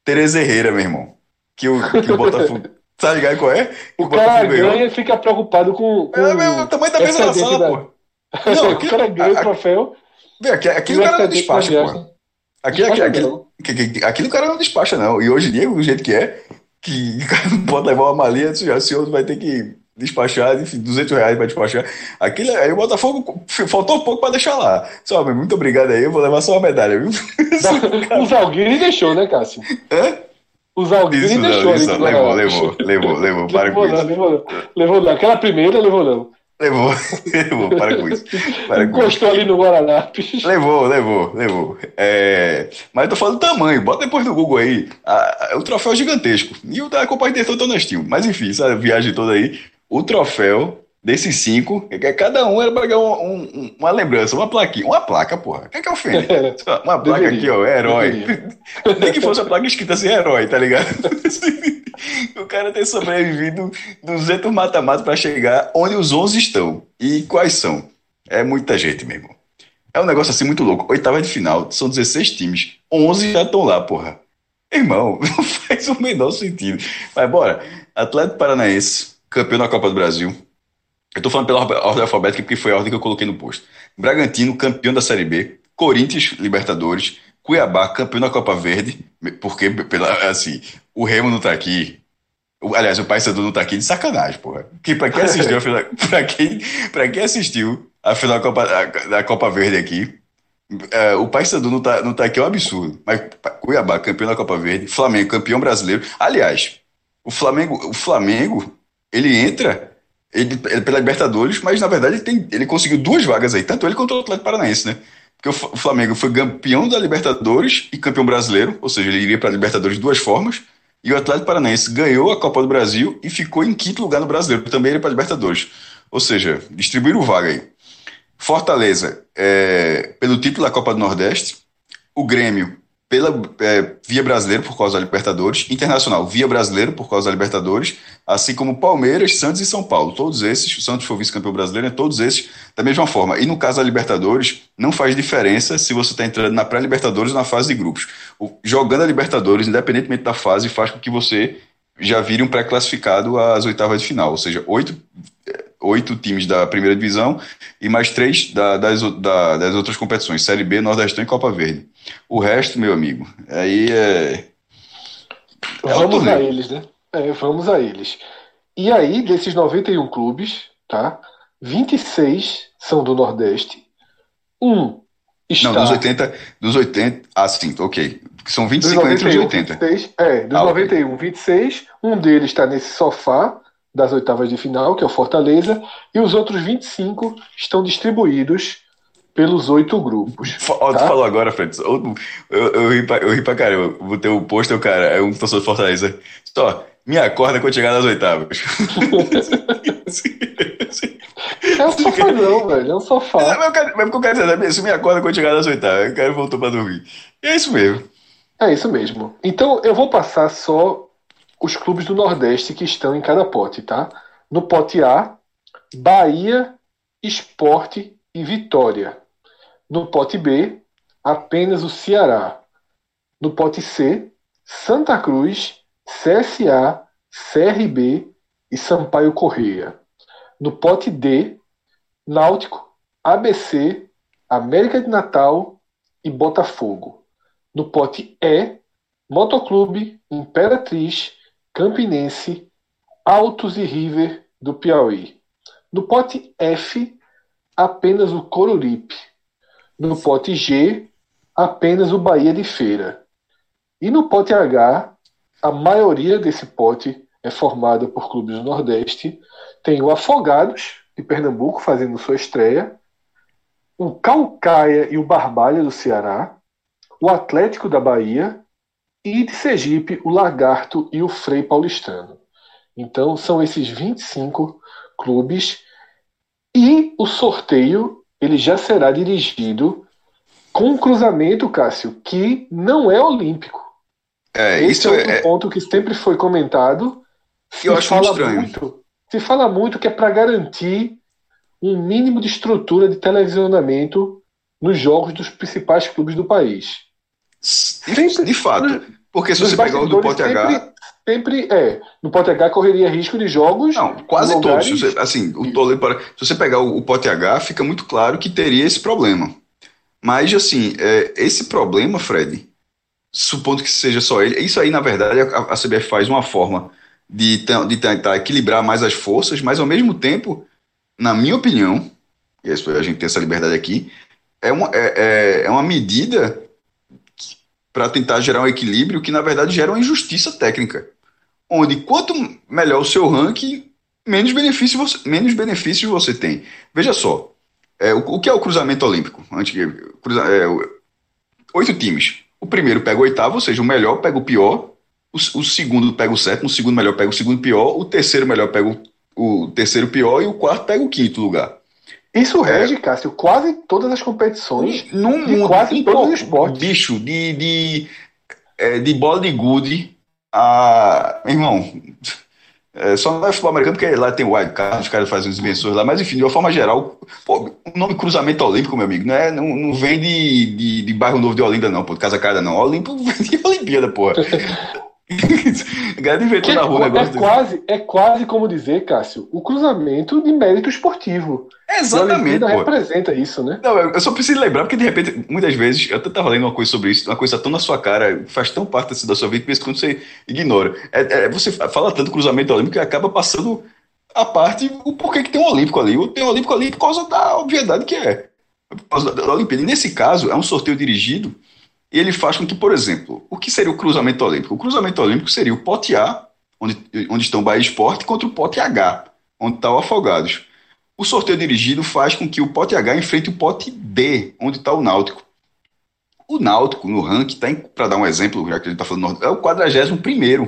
[0.03, 1.15] Tereza Herrera, meu irmão.
[1.55, 2.61] Que o, que o Botafogo.
[3.01, 3.71] Tá ligado qual é?
[3.97, 6.11] O, o cara ganha e fica preocupado com.
[6.11, 7.67] com é, meu, o tamanho da mesa da sala, da...
[7.67, 7.91] pô.
[8.45, 9.95] Não, aqui, o cara ganha o troféu.
[10.39, 12.11] Vê, aqui, aqui o cara não despacha, pô.
[12.61, 13.19] Aqui, aqui, aqui,
[13.59, 15.19] aqui, aqui, o cara não despacha, não.
[15.19, 16.43] E hoje em dia, do jeito que é,
[16.79, 20.79] que o cara não pode levar uma malinha, o senhor vai ter que despachar, enfim,
[20.79, 21.85] 200 reais para despachar.
[22.19, 24.87] Aquilo, aí o Botafogo faltou pouco para deixar lá.
[25.03, 27.09] Só, muito obrigado aí, eu vou levar só uma medalha, viu?
[28.21, 29.61] o Zalguini deixou, né, Cássio?
[29.91, 30.17] Hã?
[30.73, 31.75] O isso, deixou.
[31.75, 34.05] Isso, levou, levou, levou, levou, levou, para com não, isso.
[34.05, 35.11] Levou levou não.
[35.11, 36.29] Aquela primeira levou não.
[36.61, 36.93] Levou,
[37.33, 38.23] levou, para com isso.
[38.67, 40.43] Para Encostou ali no Guaranápolis.
[40.43, 41.77] Levou, levou, levou.
[41.97, 42.69] É...
[42.93, 44.87] Mas eu tô falando do tamanho, bota depois no Google aí.
[45.03, 46.55] A, a, o troféu gigantesco.
[46.63, 48.05] E o da Copa Intertoto tá honestinho.
[48.07, 49.59] Mas enfim, essa viagem toda aí,
[49.91, 54.85] o troféu desses cinco, cada um era para ganhar um, um, uma lembrança, uma plaquinha.
[54.85, 55.65] Uma placa, porra.
[55.65, 56.27] O que é que é ofende?
[56.85, 58.23] Uma placa aqui, ó, herói.
[58.99, 60.87] Nem que fosse a placa escrita assim, herói, tá ligado?
[62.39, 63.69] o cara ter sobrevivido
[64.01, 66.83] 200 mata-mata para chegar onde os 11 estão.
[66.97, 67.89] E quais são?
[68.29, 69.35] É muita gente, meu irmão.
[69.93, 70.85] É um negócio assim muito louco.
[70.89, 72.75] Oitava de final, são 16 times.
[72.89, 74.19] 11 já estão lá, porra.
[74.71, 76.81] Irmão, não faz o menor sentido.
[77.13, 77.61] Mas bora.
[77.93, 80.35] Atlético Paranaense, campeão da Copa do Brasil.
[81.15, 83.65] Eu tô falando pela ordem alfabética porque foi a ordem que eu coloquei no posto.
[83.97, 85.59] Bragantino, campeão da Série B.
[85.75, 87.17] Corinthians, Libertadores.
[87.43, 89.03] Cuiabá, campeão da Copa Verde.
[89.41, 90.61] Porque, pela, assim,
[90.93, 91.99] o Remo não tá aqui.
[92.75, 94.67] Aliás, o Paysandu não tá aqui de sacanagem, porra.
[94.83, 96.59] Que pra quem assistiu a final, pra quem,
[96.91, 100.13] pra quem assistiu a final da Copa, a- da Copa Verde aqui,
[100.91, 103.01] é, o Paysandu não tá, não tá aqui é um absurdo.
[103.05, 103.21] Mas
[103.61, 106.03] Cuiabá, campeão da Copa Verde, Flamengo, campeão brasileiro.
[106.19, 106.79] Aliás,
[107.23, 108.77] o Flamengo, o Flamengo,
[109.11, 109.91] ele entra
[110.33, 113.85] ele, ele pela Libertadores, mas na verdade ele, tem, ele conseguiu duas vagas aí, tanto
[113.85, 114.97] ele quanto o Atlético Paranaense, né?
[115.37, 119.49] Porque o Flamengo foi campeão da Libertadores e campeão brasileiro, ou seja, ele iria para
[119.49, 120.61] a Libertadores de duas formas,
[121.03, 124.27] e o Atlético Paranaense ganhou a Copa do Brasil e ficou em quinto lugar no
[124.27, 125.69] Brasileiro, também iria para a Libertadores.
[126.11, 127.63] Ou seja, distribuíram vaga aí.
[128.37, 131.57] Fortaleza, é, pelo título da Copa do Nordeste,
[132.13, 132.77] o Grêmio
[133.11, 137.97] pela é, via brasileiro por causa da Libertadores, Internacional via brasileiro por causa da Libertadores,
[138.25, 140.13] assim como Palmeiras, Santos e São Paulo.
[140.13, 141.93] Todos esses, o Santos foi vice-campeão brasileiro, né?
[141.93, 143.37] todos esses da mesma forma.
[143.37, 147.37] E no caso da Libertadores, não faz diferença se você está entrando na pré-Libertadores ou
[147.37, 148.07] na fase de grupos.
[148.39, 151.57] O- jogando a Libertadores, independentemente da fase, faz com que você
[151.99, 154.95] já vire um pré-classificado às oitavas de final, ou seja, oito,
[155.81, 157.39] oito times da primeira divisão
[157.79, 161.87] e mais três da- das, da- das outras competições, Série B, Nordestão e Copa Verde.
[162.29, 164.47] O resto, meu amigo, aí é.
[165.83, 166.83] É Vamos a eles, né?
[167.13, 168.17] É, vamos a eles.
[168.77, 171.19] E aí, desses 91 clubes, tá?
[171.61, 173.83] 26 são do Nordeste.
[174.61, 175.01] Um
[175.49, 175.71] está.
[175.73, 178.21] Não, dos 80, dos 80, ah, sim, ok.
[178.45, 179.73] São Dos 25 entre os 91, 80.
[179.73, 180.83] 26, é, dos Ah, ok.
[180.83, 183.60] 91, 26, um deles está nesse sofá
[183.93, 185.81] das oitavas de final, que é o Fortaleza,
[186.13, 188.77] e os outros 25 estão distribuídos
[189.33, 190.57] pelos oito grupos.
[190.69, 191.07] Ó, tu Tá?
[191.07, 191.77] falou agora, Fred.
[191.79, 192.13] Eu,
[192.49, 193.95] eu, eu, ri pra, eu ri pra caramba.
[193.99, 196.19] Eu botei o posto, cara, é um torcedor de Fortaleza.
[196.57, 198.61] Só, me acorda quando chegar nas oitavas.
[201.79, 203.39] É um sofazão, velho, é um É, sofá.
[203.57, 205.53] mas eu quero- mas o que eu quero dizer, é isso me acorda quando chegar
[205.53, 206.11] nas oitavas.
[206.11, 207.03] O cara voltou pra dormir.
[207.43, 208.03] E é isso mesmo.
[208.59, 209.35] É isso mesmo.
[209.43, 211.07] Então eu vou passar só
[211.61, 214.09] os clubes do Nordeste que estão em cada pote, tá?
[214.49, 215.37] No pote A,
[215.95, 216.73] Bahia,
[217.21, 219.21] Esporte e Vitória.
[219.87, 220.81] No pote B,
[221.23, 222.61] apenas o Ceará.
[223.39, 224.31] No pote C,
[224.65, 227.07] Santa Cruz, CSA,
[227.53, 228.33] CRB
[228.71, 229.99] e Sampaio Correia.
[230.59, 231.59] No pote D,
[232.25, 232.91] Náutico,
[233.23, 234.09] ABC,
[234.49, 235.79] América de Natal
[236.23, 237.23] e Botafogo.
[237.73, 238.79] No pote E,
[239.29, 241.33] Motoclube, Imperatriz,
[241.73, 242.69] Campinense,
[243.25, 245.41] Altos e River do Piauí.
[245.91, 247.17] No pote F,
[247.75, 249.15] apenas o Coruripe.
[249.97, 251.09] No pote G,
[251.55, 253.25] apenas o Bahia de Feira.
[254.01, 255.15] E no pote H,
[255.61, 259.39] a maioria desse pote é formada por clubes do Nordeste.
[259.83, 262.99] Tem o Afogados, de Pernambuco, fazendo sua estreia.
[263.97, 266.57] O Calcaia e o Barbalha do Ceará
[267.21, 268.65] o Atlético da Bahia
[269.23, 272.39] e de Sergipe, o Lagarto e o Frei Paulistano.
[272.95, 274.79] Então são esses 25
[275.17, 275.79] clubes
[276.75, 280.07] e o sorteio ele já será dirigido
[280.73, 283.79] com um cruzamento, Cássio, que não é olímpico.
[284.53, 285.41] É, Esse isso é outro é.
[285.41, 287.21] ponto que sempre foi comentado.
[287.69, 288.61] Se Eu acho muito fala estranho.
[288.61, 291.17] muito, se fala muito que é para garantir
[291.81, 294.41] um mínimo de estrutura de televisionamento
[294.81, 297.10] nos jogos dos principais clubes do país.
[298.07, 299.01] De, de fato.
[299.31, 300.69] Porque se você pegar o do pote H.
[300.69, 300.91] sempre,
[301.27, 302.01] sempre é.
[302.21, 303.95] No pote H correria risco de jogos.
[303.95, 304.89] Não, quase todos.
[304.89, 308.37] você- assim, o Toledo para, se você pegar o, o pote H, fica muito claro
[308.37, 309.53] que teria esse problema.
[310.23, 312.67] Mas, assim, é, esse problema, Fred,
[313.33, 316.91] supondo que seja só ele, isso aí, na verdade, a, a CBF faz uma forma
[317.29, 320.65] de, de tentar equilibrar mais as forças, mas, ao mesmo tempo,
[321.19, 322.11] na minha opinião,
[322.63, 324.11] e isso a gente tem essa liberdade aqui,
[324.61, 326.60] é uma, é, é, é uma medida
[327.93, 331.07] para tentar gerar um equilíbrio que, na verdade, gera uma injustiça técnica
[331.71, 332.33] onde quanto
[332.69, 333.85] melhor o seu ranking,
[334.27, 336.63] menos benefício você, menos benefícios você tem.
[336.93, 337.55] Veja só,
[337.97, 339.41] é, o, o que é o cruzamento olímpico?
[339.49, 339.73] Antes
[340.21, 340.65] cruza- é,
[341.73, 342.39] oito times.
[342.59, 344.91] O primeiro pega o oitavo, ou seja, o melhor pega o pior.
[345.33, 347.97] O, o segundo pega o sétimo, o segundo melhor pega o segundo pior.
[347.97, 351.77] O terceiro melhor pega o, o terceiro pior e o quarto pega o quinto lugar.
[352.33, 355.03] Isso rege, Cássio, quase todas as competições.
[355.03, 356.79] De mundo quase em todos os esportes.
[356.79, 358.09] Bicho, de, de,
[358.77, 360.17] é, de bola de gude
[360.53, 361.41] a.
[361.45, 361.91] Irmão,
[362.93, 365.49] É, só não é futebol americano porque lá tem o wild card, os caras fazem
[365.49, 369.05] os invenções lá, mas enfim, de uma forma geral, pô, o nome cruzamento olímpico, meu
[369.05, 372.13] amigo, não, é, não, não vem de, de, de bairro novo de Olinda, não, pô,
[372.13, 372.75] de Casa Cada, não.
[372.75, 374.35] Olimpo vem de Olimpíada, porra.
[376.21, 377.37] galera inventou na rua é, negócio.
[377.37, 381.69] quase, é quase como dizer, Cássio, o cruzamento de mérito esportivo.
[381.89, 382.63] Exatamente.
[382.65, 383.79] Representa isso, né?
[383.83, 386.73] Não, eu só preciso lembrar, porque de repente, muitas vezes, eu até tava lendo uma
[386.73, 389.49] coisa sobre isso, uma coisa tão na sua cara, faz tão parte assim, da sua
[389.49, 390.95] vida, que quando você ignora.
[391.11, 393.83] É, é, você fala tanto cruzamento olímpico que acaba passando
[394.33, 396.27] a parte, o porquê que tem um olímpico ali.
[396.29, 398.49] Tem um olímpico ali por causa da obviedade que é.
[398.89, 399.83] Por causa da, da Olimpíada.
[399.83, 401.53] E nesse caso, é um sorteio dirigido,
[402.11, 404.75] e ele faz com que, por exemplo, o que seria o cruzamento olímpico?
[404.75, 406.45] O cruzamento olímpico seria o pote A,
[406.79, 406.97] onde,
[407.29, 409.25] onde estão o Bahia Esporte, contra o pote H,
[409.59, 410.65] onde está o Afogados.
[411.17, 414.91] O sorteio dirigido faz com que o pote H enfrente o pote B, onde está
[414.91, 415.43] o Náutico.
[416.47, 419.41] O Náutico, no ranking, tá para dar um exemplo, já que a gente está falando,
[419.41, 420.67] é o 41.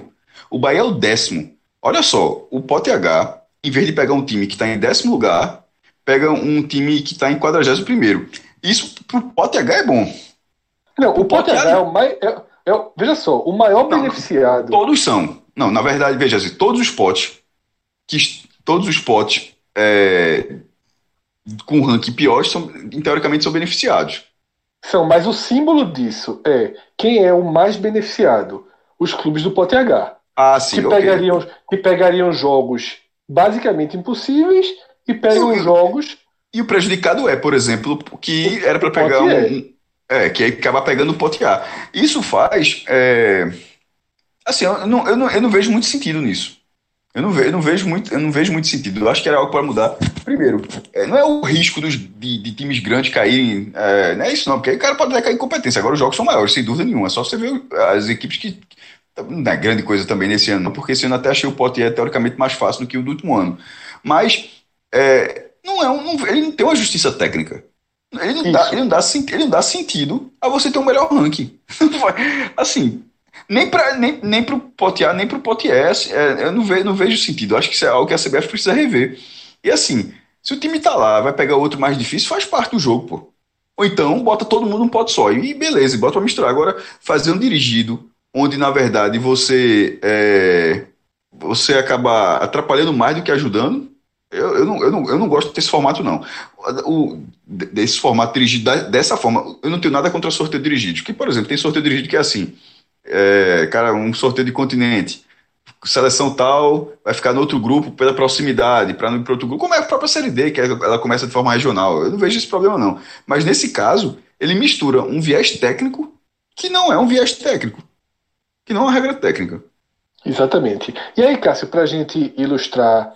[0.50, 1.54] O Bahia é o décimo.
[1.82, 5.12] Olha só, o pote H, em vez de pegar um time que está em décimo
[5.12, 5.66] lugar,
[6.06, 8.28] pega um time que está em 41.
[8.64, 10.33] Isso para o pote H é bom.
[10.98, 12.12] Não, o, H A- é o mais.
[12.22, 14.70] é- é veja só, o maior Não, beneficiado.
[14.70, 15.42] Todos são.
[15.56, 17.40] Não, na verdade, veja assim, todos os potes,
[18.08, 18.18] que,
[18.66, 20.56] todos os potes é,
[21.66, 22.68] com ranking pior, são,
[23.04, 24.24] teoricamente, são beneficiados.
[24.86, 28.68] São, mas o símbolo disso é quem é o mais beneficiado?
[29.00, 30.18] Os clubes do pote H.
[30.36, 30.98] Ah, sim, que, ok.
[30.98, 32.98] pegariam, que pegariam jogos
[33.30, 34.68] basicamente impossíveis
[35.08, 36.18] e pegam eu- jogos.
[36.54, 39.42] E o prejudicado é, por exemplo, que O- era para pegar pote um.
[39.48, 39.73] E.
[40.14, 41.66] É, que aí acaba pegando o pote A.
[41.94, 42.84] Isso faz.
[42.88, 43.52] é,
[44.46, 46.58] assim, eu não, eu, não, eu não vejo muito sentido nisso.
[47.16, 49.02] Eu não, ve, eu, não vejo muito, eu não vejo muito sentido.
[49.02, 49.98] Eu acho que era algo para mudar.
[50.26, 50.62] Primeiro,
[50.94, 53.72] é, não é o risco dos, de, de times grandes caírem.
[53.76, 55.80] é, não é isso, não, porque aí o cara pode cair em competência.
[55.80, 57.08] Agora os jogos são maiores, sem dúvida nenhuma.
[57.08, 57.62] É só você ver
[57.94, 58.60] as equipes que.
[59.30, 61.92] Não é grande coisa também nesse ano, porque esse ano até achei o pote E
[61.92, 63.60] teoricamente mais fácil do que o do último ano.
[64.04, 64.50] Mas
[64.94, 67.64] é, não é um, não- ele não tem uma justiça técnica.
[68.22, 69.00] Ele não, dá, ele, não dá,
[69.30, 71.58] ele não dá sentido a você ter um melhor ranking.
[72.56, 73.04] Assim,
[73.50, 76.84] nem para nem, nem pro pote A, nem pro pote S, é, eu não vejo,
[76.84, 77.54] não vejo sentido.
[77.54, 79.20] Eu acho que isso é algo que a CBF precisa rever.
[79.64, 82.80] E assim, se o time tá lá, vai pegar outro mais difícil, faz parte do
[82.80, 83.34] jogo, pô.
[83.76, 85.32] Ou então, bota todo mundo num pote só.
[85.32, 86.50] E beleza, bota pra misturar.
[86.50, 90.86] Agora, fazer um dirigido, onde na verdade você é,
[91.32, 93.90] você acaba atrapalhando mais do que ajudando,
[94.34, 96.24] eu, eu, não, eu, não, eu não gosto desse formato, não.
[96.86, 101.02] O, desse formato dirigido da- dessa forma, eu não tenho nada contra sorteio dirigido.
[101.14, 102.56] Por exemplo, tem sorteio dirigido que é assim:
[103.06, 105.26] é, cara, um sorteio de continente,
[105.86, 109.62] seleção tal, vai ficar no outro grupo pela proximidade, para não ir para outro grupo,
[109.62, 112.04] como é a própria Série D, que é- ela começa de forma regional.
[112.04, 113.00] Eu não vejo esse problema, não.
[113.28, 116.14] Mas nesse caso, ele mistura um viés técnico
[116.56, 117.84] que não é um viés técnico,
[118.66, 119.64] que não é uma regra técnica.
[120.26, 120.94] Exatamente.
[121.18, 123.14] E aí, Cássio, para a gente ilustrar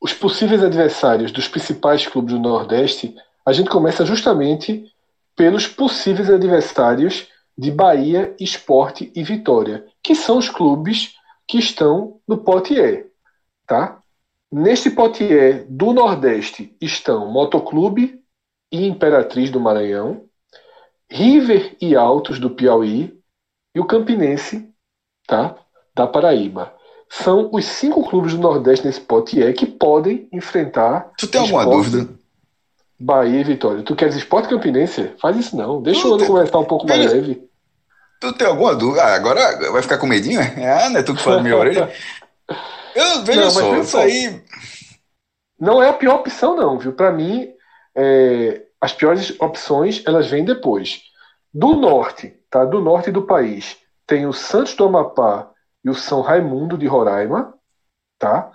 [0.00, 4.92] os possíveis adversários dos principais clubes do Nordeste, a gente começa justamente
[5.34, 11.14] pelos possíveis adversários de Bahia, Esporte e Vitória, que são os clubes
[11.46, 13.06] que estão no pote E,
[13.66, 13.98] tá?
[14.50, 18.20] Neste pote E do Nordeste estão Motoclube
[18.70, 20.24] e Imperatriz do Maranhão,
[21.10, 23.16] River e Altos do Piauí
[23.74, 24.68] e o Campinense,
[25.26, 25.56] tá?
[25.94, 26.75] Da Paraíba.
[27.08, 31.62] São os cinco clubes do Nordeste nesse pote E que podem enfrentar Tu tem alguma
[31.62, 32.12] Esporte, dúvida?
[32.98, 33.82] Bahia e Vitória.
[33.82, 35.12] Tu queres Esporte Campinense?
[35.20, 35.80] Faz isso não.
[35.82, 37.42] Deixa Não o ano tem- começar um pouco mais leve.
[38.20, 39.02] Tu tem alguma dúvida?
[39.04, 40.40] Ah, agora vai ficar com medinho?
[40.40, 40.84] é?
[40.84, 41.90] Ah, não é tu que fala minha orelha?
[42.94, 44.42] Eu, veja Não, só, isso aí.
[45.60, 46.92] Não é a pior opção, não, viu?
[46.92, 47.46] Para mim,
[47.94, 51.02] é, as piores opções elas vêm depois.
[51.52, 52.64] Do norte, tá?
[52.64, 55.50] Do norte do país, tem o Santos do Amapá
[55.86, 57.54] e o São Raimundo de Roraima,
[58.18, 58.50] tá?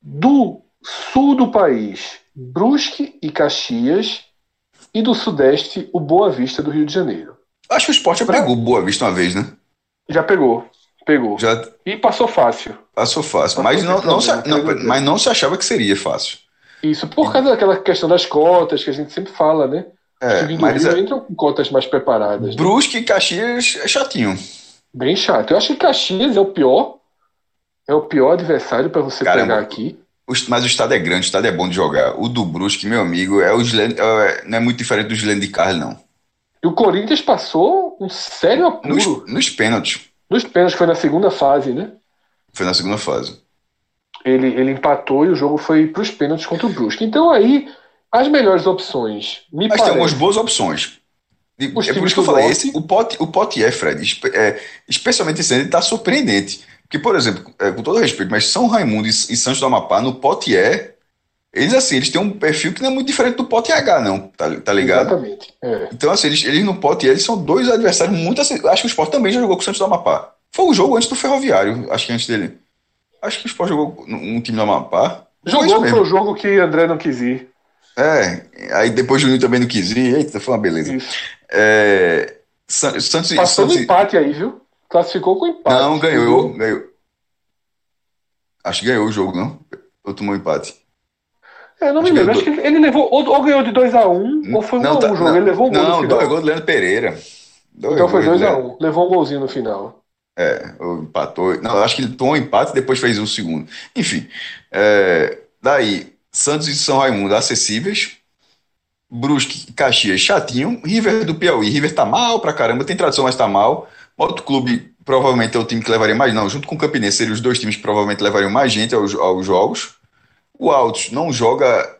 [0.00, 4.24] Do sul do país, Brusque e Caxias,
[4.94, 7.36] e do sudeste, o Boa Vista do Rio de Janeiro.
[7.68, 9.52] Acho que o esporte já pegou Boa Vista uma vez, né?
[10.08, 10.66] Já pegou,
[11.06, 11.38] pegou.
[11.38, 12.76] Já E passou fácil.
[12.94, 13.62] passou fácil.
[13.62, 16.38] Passou Mas não, não se, não- mas não se achava que seria fácil.
[16.82, 19.86] Isso, por causa daquela questão das cotas que a gente sempre fala, né?
[20.20, 22.50] Os É, do mas é, entram com cotas mais preparadas.
[22.50, 22.56] né?
[22.56, 24.36] Brusque e Caxias é chatinho.
[24.94, 25.50] Bem chato.
[25.52, 26.98] Eu acho que Caxias é o pior.
[27.88, 29.46] É o pior adversário para você Caramba.
[29.54, 29.98] pegar aqui.
[30.48, 32.18] Mas o estado é grande, o estado é bom de jogar.
[32.18, 35.48] O do Brusque, meu amigo, é o é- não é muito diferente do Glen de
[35.48, 35.98] Carlos, não.
[36.62, 40.08] E o Corinthians passou um sério apuro Nos, nos, nos pênaltis.
[40.28, 41.90] pênaltis, que foi na segunda fase, né?
[42.52, 43.42] Foi na segunda fase.
[44.24, 47.04] Ele, ele empatou e o jogo foi para os pênaltis contra o Brusque.
[47.04, 47.68] Então aí,
[48.10, 50.20] as melhores opções, me Mas tem algumas parece.
[50.20, 51.00] boas opções.
[51.66, 55.40] É por isso que eu falei, esse, o pote, o pote é, Fred, é, especialmente
[55.40, 56.64] esse ano, ele está surpreendente.
[56.88, 60.00] que, por exemplo, é, com todo respeito, mas São Raimundo e, e Santos do Amapá,
[60.00, 60.92] no pote E,
[61.52, 64.20] eles assim, eles têm um perfil que não é muito diferente do pote H, não,
[64.36, 65.08] tá, tá ligado?
[65.08, 65.54] Exatamente.
[65.62, 65.88] É.
[65.92, 68.54] Então, assim, eles, eles no pote eles são dois adversários muito assim.
[68.66, 70.32] Acho que o Sport também já jogou com o Santos do Amapá.
[70.50, 72.58] Foi um jogo antes do Ferroviário, acho que antes dele.
[73.20, 75.26] Acho que o Sport jogou um time do Amapá.
[75.44, 77.48] Jogou foi o jogo que André não quis ir.
[77.96, 78.42] É,
[78.72, 80.16] aí depois Juninho também não quis ir.
[80.16, 80.94] Eita, foi uma beleza.
[80.94, 81.14] Isso.
[81.52, 84.60] É, Santos, Passou Santos, no empate aí, viu?
[84.88, 85.82] Classificou com empate.
[85.82, 86.84] Não, ganhou, ganhou.
[88.64, 89.58] Acho que ganhou o jogo, não?
[90.04, 90.74] Ou tomou empate?
[91.80, 92.32] É, eu não me lembro.
[92.32, 93.08] Acho que ele levou.
[93.12, 95.28] Ou, ou ganhou de 2x1, um, ou foi 1x1 um, tá, um jogo.
[95.28, 95.82] Não, ele levou um gol.
[95.82, 97.18] Não, dois gols do Leandro Pereira.
[97.72, 98.58] Dois então foi 2x1.
[98.58, 98.76] Um.
[98.80, 100.02] Levou um golzinho no final.
[100.36, 101.60] É, empatou.
[101.60, 103.68] Não, acho que ele tomou um empate e depois fez o um segundo.
[103.94, 104.26] Enfim.
[104.70, 108.21] É, daí, Santos e São Raimundo acessíveis.
[109.14, 110.80] Brusque Caxias chatinho.
[110.82, 111.68] River do Piauí.
[111.68, 113.86] River tá mal pra caramba, tem tradição, mas tá mal.
[114.16, 116.32] Outro clube provavelmente é o time que levaria mais.
[116.32, 119.14] Não, junto com o Campinense, seriam os dois times que provavelmente levariam mais gente aos,
[119.14, 119.96] aos jogos.
[120.58, 121.98] O Altos não joga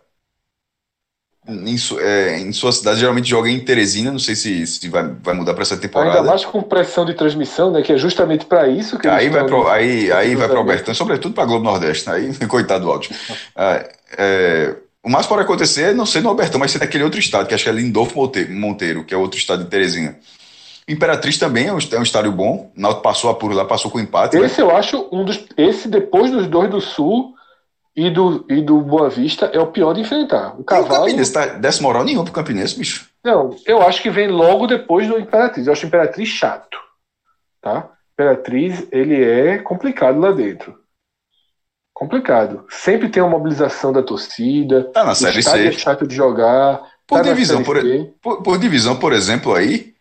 [1.47, 4.11] em, é, em, sua cidade, geralmente joga em Teresina.
[4.11, 6.19] Não sei se, se vai, vai mudar para essa temporada.
[6.19, 7.83] Ainda mais com pressão de transmissão, né?
[7.83, 10.95] Que é justamente para isso que aí vai pro, aí, aí vai para o Bertão,
[10.95, 12.09] sobretudo para Globo Nordeste.
[12.09, 13.11] Aí, coitado do Altos.
[13.55, 17.47] é, é, o mais pode acontecer não ser no Albertão, mas ser naquele outro estado,
[17.47, 20.17] que acho que é Lindolfo Monteiro, que é outro estado de Teresina.
[20.89, 22.71] Imperatriz também é um, é um estádio bom.
[22.77, 24.37] O Náutico passou apuro lá, passou com empate.
[24.37, 24.67] Esse né?
[24.67, 25.45] eu acho um dos.
[25.57, 27.35] Esse, depois dos dois do Sul,
[27.95, 30.59] e do, e do Boa Vista é o pior de enfrentar.
[30.59, 30.89] O Cavalo.
[30.89, 33.09] E o Campinense tá décimo moral nenhum pro Campinense, bicho.
[33.23, 35.67] Não, eu acho que vem logo depois do Imperatriz.
[35.67, 36.79] Eu acho o Imperatriz chato.
[37.61, 37.91] Tá?
[38.15, 40.79] Imperatriz, ele é complicado lá dentro.
[41.95, 42.65] Complicado.
[42.71, 44.85] Sempre tem uma mobilização da torcida.
[44.85, 45.69] Tá na Série C.
[45.69, 46.83] É chato de jogar.
[47.07, 47.77] Por, tá divisão, por,
[48.23, 49.93] por, por, divisão, por exemplo, aí,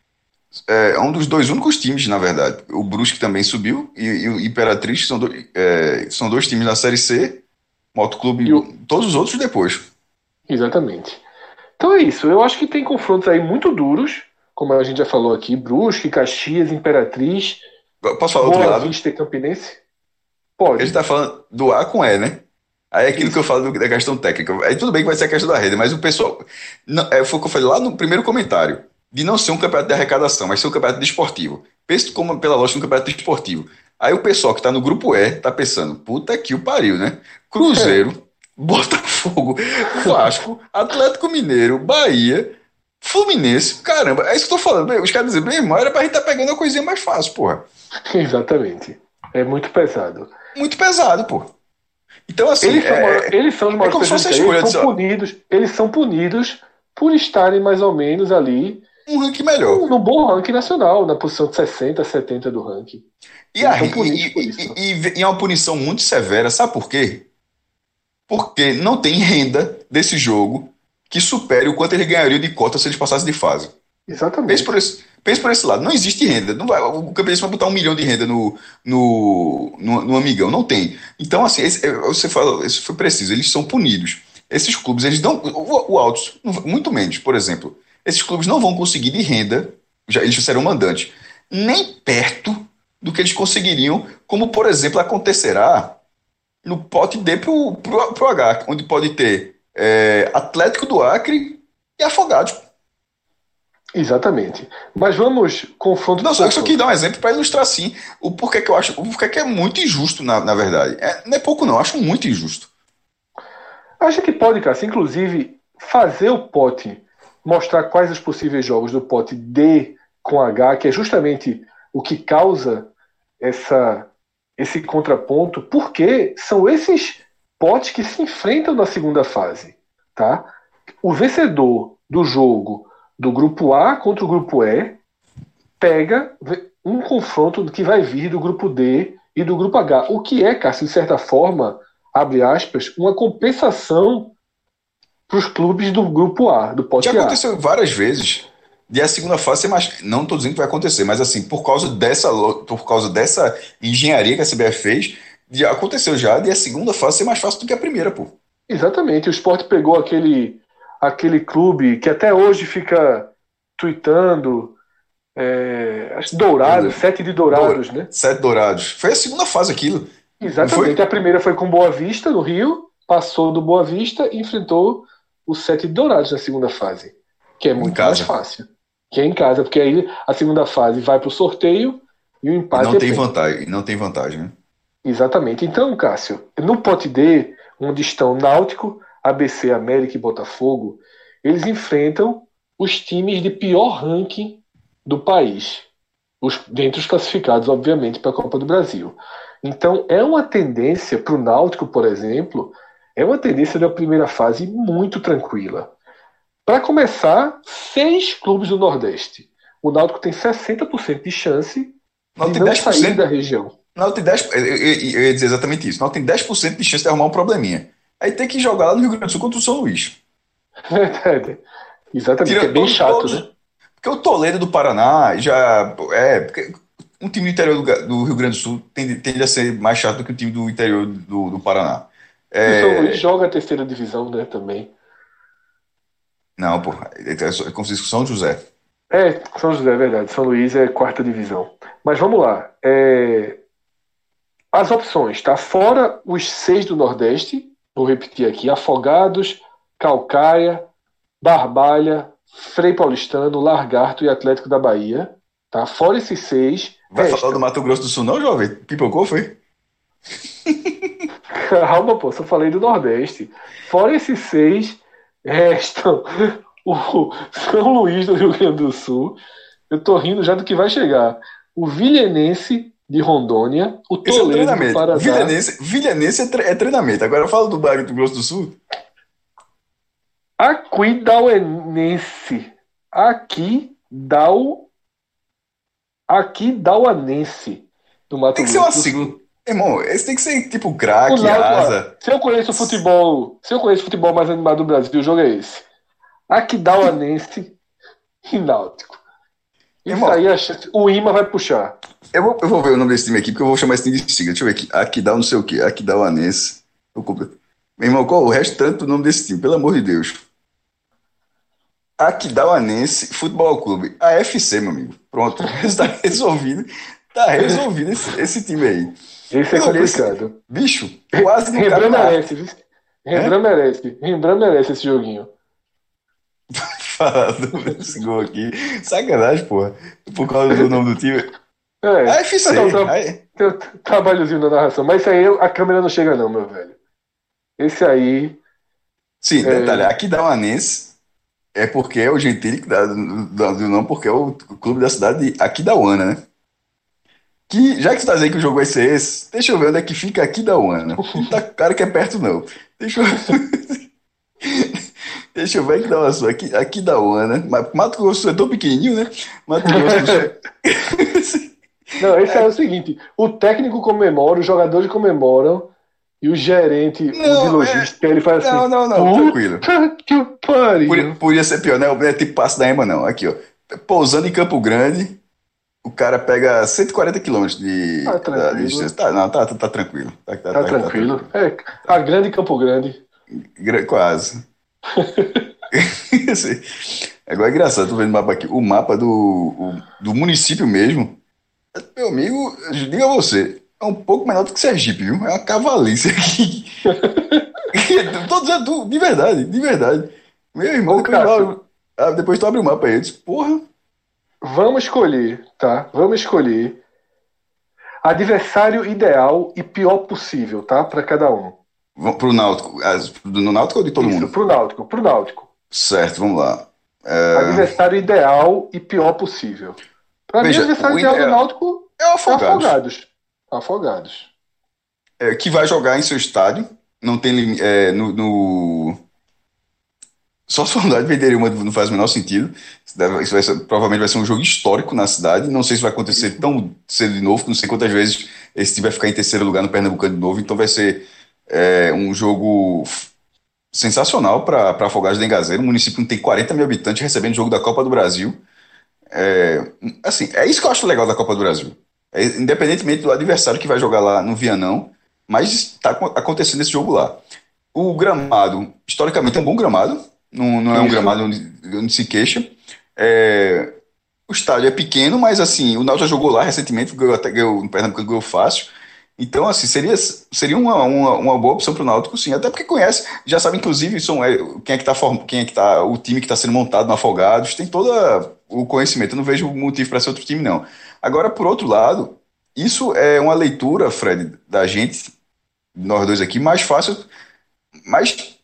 [0.68, 2.64] é um dos dois únicos times, na verdade.
[2.70, 6.76] O Brusque também subiu e, e o Imperatriz são, do, é, são dois times da
[6.76, 7.44] Série C
[7.94, 8.74] Motoclube e o...
[8.88, 9.92] todos os outros depois.
[10.48, 11.20] Exatamente.
[11.76, 12.28] Então é isso.
[12.28, 14.24] Eu acho que tem confrontos aí muito duros,
[14.54, 17.60] como a gente já falou aqui, Brusque, Caxias, Imperatriz.
[18.20, 18.88] Posso falar do outro lado?
[18.88, 19.81] Vista e Campinense?
[20.62, 20.84] Pode.
[20.84, 22.42] A gente tá falando do A com E, né?
[22.92, 23.34] Aí é aquilo isso.
[23.34, 24.64] que eu falo da questão técnica.
[24.64, 26.46] Aí tudo bem que vai ser a questão da rede, mas o pessoal.
[26.86, 28.84] Não, é, foi o que eu falei lá no primeiro comentário.
[29.12, 31.64] De não ser um campeonato de arrecadação, mas ser um campeonato desportivo.
[31.88, 33.68] Pense como pela lógica um campeonato desportivo.
[34.00, 37.18] Aí o pessoal que está no grupo E está pensando, puta que o pariu, né?
[37.50, 38.14] Cruzeiro, é.
[38.56, 39.56] Botafogo,
[40.06, 42.56] Vasco, Atlético Mineiro, Bahia,
[43.00, 44.94] Fluminense, caramba, é isso que eu tô falando.
[45.02, 47.34] Os caras dizem, meu irmão, era pra gente estar tá pegando a coisinha mais fácil,
[47.34, 47.64] porra.
[48.14, 49.00] Exatamente.
[49.34, 50.30] É muito pesado.
[50.56, 51.46] Muito pesado, pô.
[52.30, 52.68] Então, assim.
[52.70, 55.36] Eles são, é, eles são os maiores é eles são punidos.
[55.50, 56.60] Eles são punidos
[56.96, 58.84] por estarem mais ou menos ali.
[59.08, 59.80] Um ranking melhor.
[59.80, 63.04] No, no bom ranking nacional, na posição de 60, 70 do ranking.
[63.54, 63.90] E, a, e,
[64.78, 67.28] e, e, é uma punição muito severa, sabe por quê?
[68.28, 70.74] Porque não tem renda desse jogo
[71.10, 73.70] que supere o quanto ele ganharia de cota se eles passassem de fase.
[74.08, 74.48] Exatamente.
[74.48, 75.84] Pense por esse, pense por esse lado.
[75.84, 76.54] Não existe renda.
[76.54, 80.52] Não vai, o campeonato vai botar um milhão de renda no, no, no, no amigão.
[80.52, 80.98] Não tem.
[81.20, 83.34] Então, assim, esse, é, você fala, isso foi preciso.
[83.34, 84.20] Eles são punidos.
[84.50, 85.38] Esses clubes, eles dão.
[85.44, 87.78] O, o Altos, muito menos, por exemplo.
[88.06, 89.74] Esses clubes não vão conseguir de renda,
[90.10, 91.12] já, eles serão mandantes,
[91.50, 92.68] nem perto
[93.02, 95.98] do que eles conseguiriam, como por exemplo acontecerá
[96.64, 101.60] no pote D pro, pro, pro H, onde pode ter é, Atlético do Acre
[102.00, 102.54] e Afogados.
[103.94, 104.68] Exatamente.
[104.96, 106.24] Mas vamos confronto.
[106.24, 108.94] Não, só isso aqui dá um exemplo para ilustrar sim o porquê que eu acho,
[109.00, 110.98] o porquê que é muito injusto, na, na verdade.
[111.00, 112.70] É, não é pouco, não, eu acho muito injusto.
[114.00, 117.04] Acho que pode, Cássio, inclusive, fazer o pote,
[117.46, 121.62] mostrar quais os possíveis jogos do pote D com H, que é justamente
[121.94, 122.88] o que causa
[123.40, 124.08] essa,
[124.58, 127.22] esse contraponto, porque são esses
[127.60, 129.76] potes que se enfrentam na segunda fase.
[130.16, 130.46] Tá?
[131.02, 132.91] O vencedor do jogo
[133.22, 134.96] do grupo A contra o grupo E
[135.80, 136.32] pega
[136.84, 140.08] um confronto que vai vir do grupo D e do grupo H.
[140.10, 141.80] O que é, Cássio, de certa forma,
[142.12, 144.32] abre aspas, uma compensação
[145.28, 148.48] para os clubes do grupo A, do pote Já aconteceu várias vezes.
[148.92, 151.90] E a segunda fase, mais, não estou dizendo que vai acontecer, mas assim, por causa
[151.90, 152.28] dessa,
[152.68, 155.18] por causa dessa engenharia que a CBF fez,
[155.50, 158.28] já aconteceu já de a segunda fase ser mais fácil do que a primeira, pô.
[158.68, 159.30] Exatamente.
[159.30, 160.61] O Sport pegou aquele,
[161.02, 163.30] aquele clube que até hoje fica
[163.78, 164.76] tweetando.
[165.34, 168.06] É, dourados, sete de dourados, né?
[168.12, 168.92] Sete dourados.
[168.92, 170.08] Foi a segunda fase aquilo.
[170.40, 171.02] Exatamente.
[171.02, 175.06] A primeira foi com Boa Vista, no Rio, passou do Boa Vista e enfrentou
[175.48, 177.16] o sete de dourados na segunda fase,
[177.58, 178.68] que é muito mais fácil
[179.12, 182.02] que é em casa, porque aí a segunda fase vai para o sorteio
[182.42, 182.84] e o empate.
[182.84, 184.52] E não é tem vantagem, não tem vantagem, né?
[185.04, 185.66] Exatamente.
[185.66, 191.00] Então, Cássio, no pote D, onde estão Náutico, ABC, América e Botafogo,
[191.44, 192.44] eles enfrentam
[192.78, 194.62] os times de pior ranking
[195.06, 195.82] do país.
[196.42, 199.16] Os, dentre os classificados, obviamente, para a Copa do Brasil.
[199.64, 202.72] Então, é uma tendência para o Náutico, por exemplo,
[203.16, 205.92] é uma tendência da primeira fase muito tranquila.
[206.66, 209.50] Para começar, seis clubes do Nordeste.
[209.84, 211.94] O Náutico tem 60% de chance
[212.38, 212.82] Náutico de não 10%.
[212.94, 213.78] sair da região.
[213.96, 214.54] Náutico tem 10%.
[214.56, 216.00] Eu, eu- eu ia dizer exatamente isso.
[216.00, 217.92] Náutico tem 10% de chance de arrumar um probleminha.
[218.22, 220.22] Aí tem que jogar lá no Rio Grande do Sul contra o São Luís.
[220.90, 221.58] Verdade.
[222.14, 223.50] Exatamente, Tira é bem todos- chato, todos- né?
[223.96, 225.96] Porque o Toledo do Paraná já.
[226.14, 226.40] É.
[226.42, 226.74] Porque
[227.22, 229.98] um time do interior do, do Rio Grande do Sul tende, tende a ser mais
[229.98, 232.06] chato do que o time do interior do, do Paraná.
[232.54, 234.92] O São Luís É, joga a terceira divisão, né, também.
[236.58, 237.10] não, porra.
[237.16, 238.60] É só- é como se fosse São José.
[239.10, 240.32] É, São José, é verdade.
[240.32, 241.72] São Luís é quarta divisão.
[242.04, 242.70] Mas vamos lá.
[242.84, 243.58] É,
[244.72, 245.58] As opções, tá?
[245.58, 249.62] Fora os seis do Nordeste, vou repetir aqui: Afogados,
[250.00, 250.84] Calcaia,
[251.42, 252.32] Barbalha,
[252.74, 255.36] Frei Paulistano, Largarto e Atlético da Bahia.
[255.70, 255.86] Tá?
[255.86, 256.96] Fora esses seis.
[257.10, 258.70] Vai resta- falar do Mato Grosso do Sul, não, jovem?
[258.76, 259.58] Pipocou, foi?
[261.70, 263.50] Calma, pô, só falei do Nordeste.
[263.90, 265.00] Fora esses seis,
[265.46, 266.24] restam
[266.86, 269.38] o São Luís do Rio Grande do Sul.
[269.90, 271.40] Eu tô rindo já do que vai chegar.
[271.76, 274.94] O Vilhenense de Rondônia, o é Toledo do treinamento.
[274.94, 275.20] Paraná.
[275.20, 277.26] Vilhanense, Vilhanense é, tre- é treinamento.
[277.26, 278.74] Agora fala do Mato Grosso do Sul.
[280.58, 282.72] Aquidauanense.
[283.12, 284.88] Aquidau...
[286.26, 287.86] Aquidauanense
[288.30, 289.36] do Mato Tem que ser uma Grosso do sigla.
[289.68, 292.16] Irmão, esse tem que ser tipo craque, asa.
[292.22, 295.42] Se eu conheço o futebol, se eu conheço futebol mais animado do Brasil, o jogo
[295.42, 295.84] é esse.
[296.48, 297.78] Aquidauanense
[298.52, 299.21] e Náutico.
[300.06, 300.46] Isso aí,
[300.94, 301.98] o Ima vai puxar.
[302.34, 304.04] Eu vou, eu vou ver o nome desse time aqui, porque eu vou chamar esse
[304.06, 304.54] time de sigla.
[304.54, 304.90] Deixa eu ver aqui.
[304.92, 305.82] Aqui dá não sei o quê.
[305.82, 306.82] Aqui dá o Anense.
[307.16, 309.60] Meu irmão, qual o restante do nome desse time?
[309.62, 310.34] Pelo amor de Deus.
[312.18, 314.16] Aqui dá o Anense Futebol Clube.
[314.20, 315.16] AFC, meu amigo.
[315.30, 315.64] Pronto.
[315.84, 316.86] Está resolvido.
[317.34, 319.14] Tá resolvido esse, esse time aí.
[319.52, 320.62] Esse é esse- complicado.
[320.68, 321.10] Bicho,
[321.42, 322.56] quase não Rembrandt merece?
[323.26, 324.18] Rembrandt merece.
[324.22, 325.48] Rembrandt merece esse joguinho.
[327.32, 327.52] Fala
[327.94, 328.72] desse gol aqui.
[329.04, 329.94] Sacanagem, porra.
[330.36, 331.52] Por causa do nome do time.
[332.04, 332.72] É, AFC.
[332.74, 335.04] Não, tra- Aí- tem um trabalhozinho na narração.
[335.04, 336.96] Mas isso aí a câmera não chega, não, meu velho.
[337.80, 338.58] Esse aí.
[339.40, 339.80] Sim, É.
[339.82, 341.12] detalhe, aqui dá um Anense
[341.74, 343.16] é porque é o Gentili que dá do
[343.88, 346.44] nome, porque é o clube da cidade de Aquidauana, né?
[347.70, 349.88] Que, já que você tá dizendo que o jogo vai ser esse, deixa eu ver
[349.88, 351.16] onde é que fica Aquidauana.
[351.16, 352.66] Não tá cara que é perto, não.
[353.00, 353.26] Deixa eu
[355.54, 356.52] Deixa eu ver aqui dá uma sua.
[356.52, 357.64] Aqui, Aquidauana.
[357.70, 359.30] Mas Mato Grosso é tão pequenininho, né?
[359.68, 360.26] Mato Grosso
[361.46, 361.72] Sul.
[362.22, 365.90] Não, esse é o seguinte: o técnico comemora, os jogadores comemoram,
[366.42, 368.76] e o gerente o Não, de logística, ele faz assim.
[368.76, 369.80] Não, não, não, "Puta tranquilo.
[370.26, 371.08] Que pariu.
[371.08, 372.08] Podia, podia ser pior, né?
[372.08, 373.26] Não é tipo passo da Ema, não.
[373.26, 373.54] Aqui, ó.
[374.08, 375.40] Pousando em Campo Grande,
[376.04, 378.88] o cara pega 140 quilômetros de, Tá da tranquilo.
[378.88, 379.16] distância.
[379.18, 380.34] Tá, não, tá, tá, tá tranquilo.
[380.46, 381.42] Tá, tá- Tá tá- tranquilo.
[381.54, 381.78] É,
[382.08, 383.22] a grande Campo Grande.
[383.80, 384.66] Gra- Quase.
[387.48, 388.68] Agora é engraçado, tô vendo o mapa aqui.
[388.68, 391.38] O mapa do, o- do município mesmo.
[392.16, 395.36] Meu amigo, eu digo a você, é um pouco menor do que Sergipe, viu?
[395.36, 396.86] É uma cavalice aqui.
[398.48, 400.30] Tô dizendo, de verdade, de verdade.
[400.74, 401.80] Meu irmão, Ô, depois, tu abre-
[402.18, 403.16] ah, depois tu abre o mapa aí.
[403.16, 403.82] Eu disse, porra.
[404.64, 406.10] Vamos escolher, tá?
[406.14, 407.04] Vamos escolher
[408.24, 411.04] adversário ideal e pior possível, tá?
[411.04, 411.74] Para cada um.
[412.38, 413.00] Pro Náutico.
[413.46, 414.50] Do no Náutico ou de todo Isso, mundo?
[414.52, 415.70] pro Náutico, pro Náutico.
[415.90, 416.88] Certo, vamos lá.
[417.26, 419.96] É, Adversário ideal e pior possível.
[420.48, 422.66] Pra mim, Veja, o adversário o ideal do Náutico é o é Afogados.
[422.86, 423.28] Afogados.
[423.72, 424.52] Afogados.
[425.40, 426.88] É, que vai jogar em seu estádio.
[427.22, 429.18] Não tem é, no, no-
[430.68, 432.74] Só se o Afogados venderia uma não faz o menor sentido.
[433.06, 435.70] Isso, deve- isso vai ser- provavelmente vai ser um jogo histórico na cidade.
[435.70, 439.04] Não sei se vai acontecer tão cedo de novo, não sei quantas vezes esse time
[439.04, 440.60] vai ficar em terceiro lugar no Pernambucano de novo.
[440.60, 441.28] Então vai ser
[441.72, 443.04] é, um jogo
[443.92, 445.82] sensacional para Afogados de Engazeiro.
[445.82, 448.54] Um município tem 40 mil habitantes recebendo o jogo da Copa do Brasil.
[449.32, 449.92] É,
[450.24, 451.96] assim, é isso que eu acho legal da Copa do Brasil.
[452.34, 455.12] É, independentemente do adversário que vai jogar lá no Vianão,
[455.48, 457.38] mas está acontecendo esse jogo lá.
[457.94, 462.26] O gramado, historicamente, é um bom gramado, não, não é um gramado onde, onde se
[462.26, 462.66] queixa.
[463.18, 463.94] É,
[464.48, 467.90] o estádio é pequeno, mas assim, o Náutico jogou lá recentemente, ganhou, até ganhou, no
[467.90, 468.88] Pernambuco ganhou fácil.
[469.38, 472.54] Então, assim, seria, seria uma, uma, uma boa opção para o Náutico, sim.
[472.54, 475.16] Até porque conhece, já sabe, inclusive, são, é, quem é que está
[475.48, 478.12] quem é que tá, o time que está sendo montado no Afogados, tem todo
[478.70, 479.34] o conhecimento.
[479.34, 480.86] Eu não vejo motivo para ser outro time, não.
[481.22, 482.38] Agora, por outro lado,
[482.76, 485.34] isso é uma leitura, Fred, da gente,
[485.96, 487.18] nós dois aqui, mais fácil,
[488.06, 488.58] mas